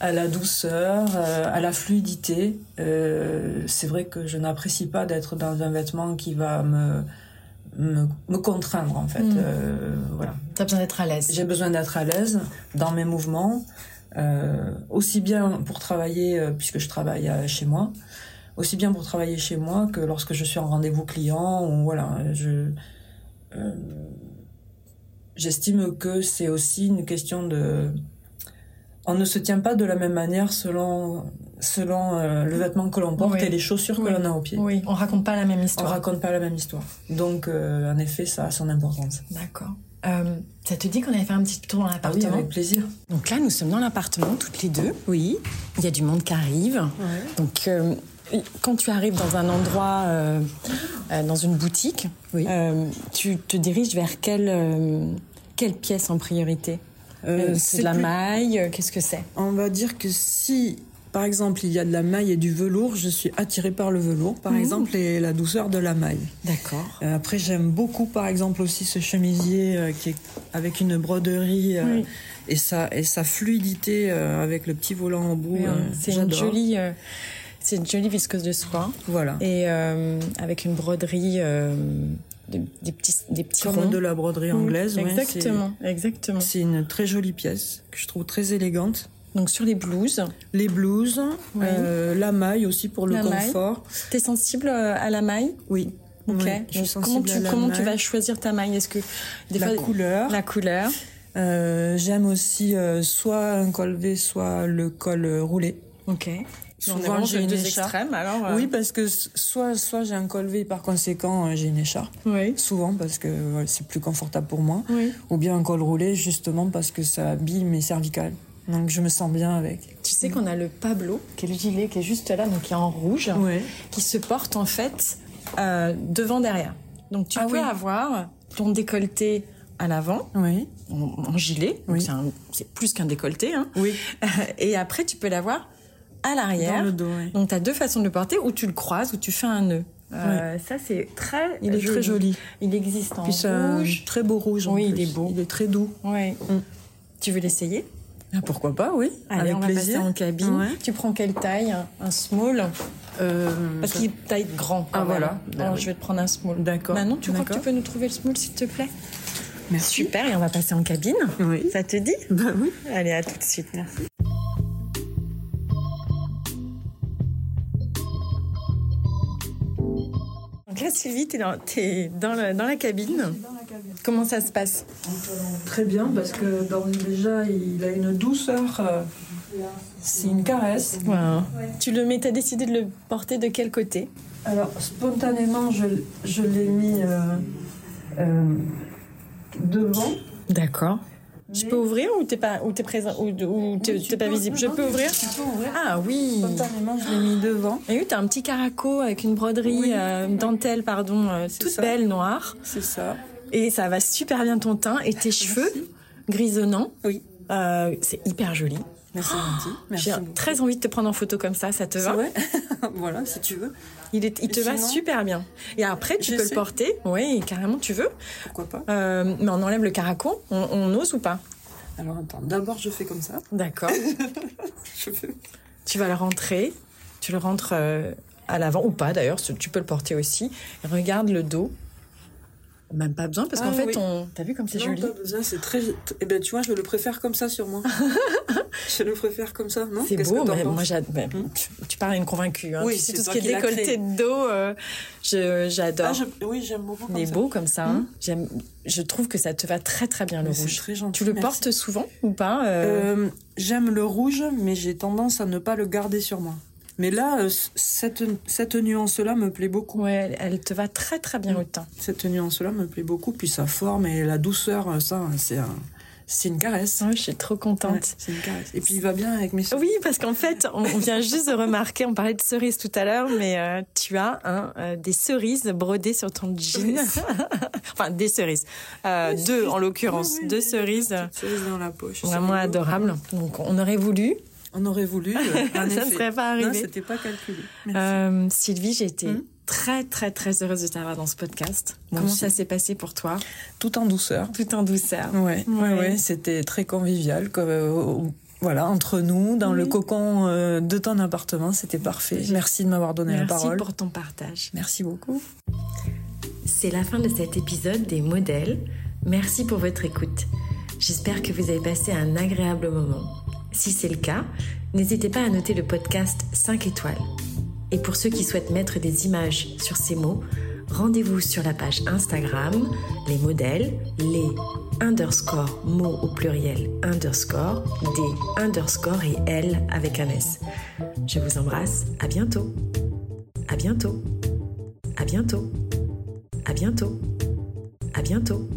[0.00, 2.58] à la douceur, euh, à la fluidité.
[2.78, 7.02] Euh, c'est vrai que je n'apprécie pas d'être dans un vêtement qui va me
[7.76, 9.22] me, me contraindre en fait.
[9.22, 9.34] Mm.
[9.36, 10.34] Euh, voilà.
[10.54, 11.28] T'as besoin d'être à l'aise.
[11.30, 12.40] J'ai besoin d'être à l'aise
[12.74, 13.66] dans mes mouvements,
[14.16, 17.92] euh, aussi bien pour travailler puisque je travaille chez moi,
[18.56, 22.32] aussi bien pour travailler chez moi que lorsque je suis en rendez-vous client ou voilà
[22.32, 22.70] je
[25.36, 27.90] j'estime que c'est aussi une question de
[29.06, 31.24] on ne se tient pas de la même manière selon
[31.60, 34.58] selon euh, le vêtement que l'on porte et les chaussures que l'on a aux pieds.
[34.58, 35.88] Oui, on raconte pas la même histoire.
[35.88, 36.82] On raconte pas la même histoire.
[37.10, 39.22] Donc euh, en effet, ça a son importance.
[39.30, 39.70] D'accord.
[40.06, 42.48] Euh, ça te dit qu'on allait faire un petit tour dans l'appartement ah Oui, avec
[42.50, 42.82] plaisir.
[43.08, 44.92] Donc là, nous sommes dans l'appartement toutes les deux.
[45.08, 45.38] Oui.
[45.78, 46.82] Il y a du monde qui arrive.
[47.38, 47.68] Donc
[48.62, 50.40] quand tu arrives dans un endroit, euh,
[51.12, 55.14] euh, dans une boutique, euh, tu te diriges vers quelle,
[55.56, 56.78] quelle pièce en priorité?
[57.56, 59.22] C'est de la maille Qu'est-ce que c'est?
[59.36, 60.76] On va dire que si,
[61.10, 63.90] par exemple, il y a de la maille et du velours, je suis attirée par
[63.90, 64.58] le velours, par mmh.
[64.58, 66.20] exemple, et la douceur de la maille.
[66.44, 67.00] D'accord.
[67.02, 70.16] après, j'aime beaucoup, par exemple, aussi ce chemisier qui est
[70.52, 71.76] avec une broderie.
[72.46, 75.64] Et sa, et sa fluidité avec le petit volant au bout.
[75.98, 76.76] c'est une jolie
[77.64, 78.92] c'est une jolie viscose de soie.
[79.08, 79.36] Voilà.
[79.40, 81.74] Et euh, avec une broderie, euh,
[82.48, 82.60] des,
[82.92, 84.98] petits, des petits Comme de la broderie anglaise.
[84.98, 86.40] exactement, exactement.
[86.40, 89.08] C'est une très jolie pièce que je trouve très élégante.
[89.34, 90.22] Donc sur les blouses.
[90.52, 91.20] Les blouses,
[91.60, 93.82] euh, la maille aussi pour le confort.
[94.10, 95.54] T'es sensible à la maille?
[95.68, 95.90] Oui.
[96.28, 96.44] Ok.
[96.94, 98.76] comment tu comment tu vas choisir ta maille?
[98.76, 99.00] Est-ce que
[99.50, 100.90] la couleur La couleur.
[101.36, 105.76] Euh, j'aime aussi soit un col V, soit le col roulé.
[106.06, 106.28] Ok.
[106.84, 108.54] Souvent, j'ai une deux extrêmes, alors.
[108.54, 112.14] Oui, parce que soit, soit j'ai un col V, par conséquent, j'ai une écharpe.
[112.26, 112.54] Oui.
[112.56, 113.28] Souvent, parce que
[113.66, 114.82] c'est plus confortable pour moi.
[114.90, 115.12] Oui.
[115.30, 118.32] Ou bien un col roulé, justement, parce que ça habille mes cervicales.
[118.68, 120.02] Donc je me sens bien avec.
[120.02, 122.62] Tu sais qu'on a le Pablo, qui est le gilet qui est juste là, donc
[122.62, 123.30] qui est en rouge,
[123.90, 125.18] qui se porte en fait
[125.58, 126.74] euh, devant derrière.
[127.10, 129.44] Donc tu ah peux avoir ton décolleté
[129.78, 130.68] à l'avant, oui.
[130.90, 132.06] en, gilet, oui.
[132.52, 133.54] c'est plus qu'un décolleté.
[133.54, 133.68] Hein.
[133.76, 133.94] Oui.
[134.58, 135.68] Et après tu peux l'avoir
[136.24, 136.78] à l'arrière.
[136.78, 139.12] Dans le dos, Donc tu as deux façons de le porter, ou tu le croises,
[139.12, 139.84] ou tu fais un nœud.
[140.12, 141.92] Euh, ça c'est très il est joli.
[141.94, 145.40] très joli il existe en Puis rouge très beau rouge oui il est beau il
[145.40, 146.32] est très doux oui.
[146.32, 146.60] Mm.
[147.20, 147.84] tu veux l'essayer?
[148.36, 149.10] Ah, pourquoi pas, oui.
[149.30, 149.94] Allez, Avec on va plaisir.
[149.98, 150.68] passer en cabine.
[150.82, 151.72] Tu prends quelle taille?
[152.00, 152.64] Un small?
[153.20, 153.48] Euh,
[153.80, 154.88] Parce qu'il taille grand.
[154.92, 155.38] ah voilà.
[155.56, 156.60] Alors, je vais te prendre un small.
[156.60, 156.96] D'accord.
[156.96, 158.88] Maintenant, tu crois que tu peux nous trouver le small, s'il te plaît?
[159.70, 159.94] Merci.
[159.94, 161.14] Super, et on va passer en cabine.
[161.38, 161.64] Oui.
[161.72, 162.16] Ça te dit?
[162.28, 162.72] Bah oui.
[162.92, 163.68] Allez, à tout de suite.
[163.72, 164.02] Merci.
[170.74, 173.16] Donc là, Sylvie, tu es, dans, es dans, le, dans, la cabine.
[173.16, 173.92] Dans la cabine.
[174.02, 174.84] Comment ça se passe?
[175.66, 176.66] Très bien, parce que
[177.08, 178.80] déjà, il a une douceur.
[178.80, 179.02] Euh,
[180.00, 180.98] c'est une caresse.
[181.06, 181.42] Wow.
[181.78, 184.08] Tu le mets, as décidé de le porter de quel côté?
[184.44, 185.86] Alors, spontanément, je,
[186.24, 187.18] je l'ai mis euh,
[188.18, 188.56] euh,
[189.60, 190.10] devant.
[190.50, 190.98] D'accord.
[191.52, 194.56] Je peux ouvrir ou t'es pas ou t'es présent ou, ou t'es oui, pas visible?
[194.56, 195.10] Je peux ouvrir?
[195.12, 195.68] Tu peux ouvrir.
[195.74, 196.38] Ah oui.
[196.38, 197.80] Spontanément, je l'ai mis devant.
[197.88, 201.48] Et oui, t'as un petit caraco avec une broderie, oui, euh, une dentelle, pardon, euh,
[201.60, 201.82] toute ça.
[201.82, 202.56] belle noire.
[202.62, 203.16] C'est ça.
[203.52, 205.70] Et ça va super bien ton teint et tes cheveux
[206.28, 206.92] grisonnants.
[207.04, 207.22] Oui.
[207.50, 208.78] Euh, c'est hyper joli.
[209.14, 209.76] Merci, gentil.
[209.92, 212.14] J'ai très envie de te prendre en photo comme ça, ça te va?
[212.14, 212.32] Vrai
[212.94, 213.72] Voilà, si tu veux.
[214.14, 215.44] Il, est, il te va super bien.
[215.76, 216.96] Et après, tu peux le porter.
[217.04, 218.10] Oui, carrément, tu veux.
[218.44, 220.40] Pourquoi pas euh, Mais on enlève le caraco.
[220.52, 221.40] On, on ose ou pas?
[221.98, 223.40] Alors attends, d'abord je fais comme ça.
[223.50, 223.90] D'accord.
[224.96, 225.28] je fais...
[225.84, 226.72] Tu vas le rentrer.
[227.20, 228.12] Tu le rentres euh,
[228.46, 229.40] à l'avant ou pas d'ailleurs.
[229.40, 230.52] Tu peux le porter aussi.
[230.88, 231.72] Regarde le dos.
[232.92, 233.94] Même pas besoin parce qu'en ah, fait, oui.
[233.96, 234.28] on.
[234.34, 235.80] T'as vu comme c'est joli Non, pas besoin, c'est très.
[236.20, 237.82] Eh ben, tu vois, je le préfère comme ça sur moi.
[238.98, 240.04] je le préfère comme ça, non?
[240.06, 241.12] C'est beau, que mais moi j'adore.
[241.32, 241.48] Hmm?
[241.54, 242.74] Tu, tu parles à une convaincue.
[242.76, 242.82] Hein.
[242.84, 244.74] Oui, tu sais, c'est tout ce qui est décolleté de dos, euh,
[245.22, 246.08] je- j'adore.
[246.10, 247.86] Ah, je- Oui, j'aime beaucoup comme Il est beau comme ça.
[247.86, 247.92] hein.
[248.00, 248.06] Hmm?
[248.20, 248.48] J'aime.
[248.86, 250.76] Je trouve que ça te va très très bien le Mais c'est rouge.
[250.76, 251.42] très gentil, Tu le merci.
[251.62, 255.74] portes souvent ou pas euh, Euh, j'aime le rouge, mais j'ai tendance à ne pas
[255.74, 256.54] le garder sur moi.
[256.98, 260.02] Mais là, euh, cette, cette nuance-là me plaît beaucoup.
[260.02, 261.58] Ouais, elle, te va très très bien Hmm.
[261.60, 261.86] au teint.
[261.98, 263.32] Cette nuance-là me plaît beaucoup.
[263.32, 265.74] Puis sa forme et la douceur, euh, ça, c'est un-
[266.26, 267.02] c'est une caresse.
[267.10, 268.14] Je suis trop Ouais, contente.
[268.16, 268.70] c'est une caresse.
[268.74, 271.52] Et puis il va bien avec mes Oui, parce qu'en fait, on vient juste de
[271.54, 274.40] remarquer, on parlait de cerises tout à l'heure, mais euh, tu as
[274.78, 276.96] euh, des cerises brodées sur ton jean.
[277.92, 278.64] enfin, des cerises.
[279.04, 280.34] Euh, Oui, deux, en l'occurrence.
[280.34, 281.08] Oui, oui, deux cerises.
[281.08, 282.22] Petite cerise dans la poche.
[282.22, 282.62] Vraiment rigolo.
[282.62, 283.14] adorables.
[283.32, 284.36] Donc, on aurait voulu.
[284.74, 285.36] On aurait voulu.
[285.36, 285.40] euh,
[285.76, 286.80] en Ça ne serait pas Non, arrivé.
[286.80, 287.58] c'était pas calculé.
[287.86, 287.98] Merci.
[287.98, 289.42] Euh, Sylvie, j'ai été Hmm.
[289.66, 291.96] très, très, très heureuse de t'avoir dans ce podcast.
[292.10, 292.40] Moi Comment aussi.
[292.40, 293.38] ça s'est passé pour toi
[293.78, 294.50] Tout en douceur.
[294.52, 295.32] Tout en douceur.
[295.34, 295.94] Ouais, ouais, Ouais.
[295.98, 297.48] ouais, c'était très convivial.
[297.50, 298.16] Comme, euh,
[298.60, 302.42] voilà, entre nous, dans le cocon euh, de ton appartement, c'était parfait.
[302.50, 303.76] Merci de m'avoir donné la Merci parole.
[303.76, 304.70] pour ton partage.
[304.74, 305.40] Merci beaucoup.
[306.66, 308.78] C'est la fin de cet épisode des modèles.
[309.24, 310.46] Merci pour votre écoute.
[310.98, 313.24] J'espère que vous avez passé un agréable moment.
[313.74, 314.44] Si c'est le cas,
[314.94, 317.18] n'hésitez pas à noter le podcast 5 étoiles.
[317.90, 320.42] Et pour ceux qui souhaitent mettre des images sur ces mots,
[320.90, 322.88] rendez-vous sur la page Instagram,
[323.28, 324.48] les modèles, les
[325.00, 330.60] underscore mots au pluriel underscore, des underscore et L avec un S.
[331.26, 332.72] Je vous embrasse, à bientôt.
[333.68, 334.22] À bientôt.
[335.16, 335.70] À bientôt.
[336.64, 337.20] À bientôt.
[338.14, 338.68] À bientôt.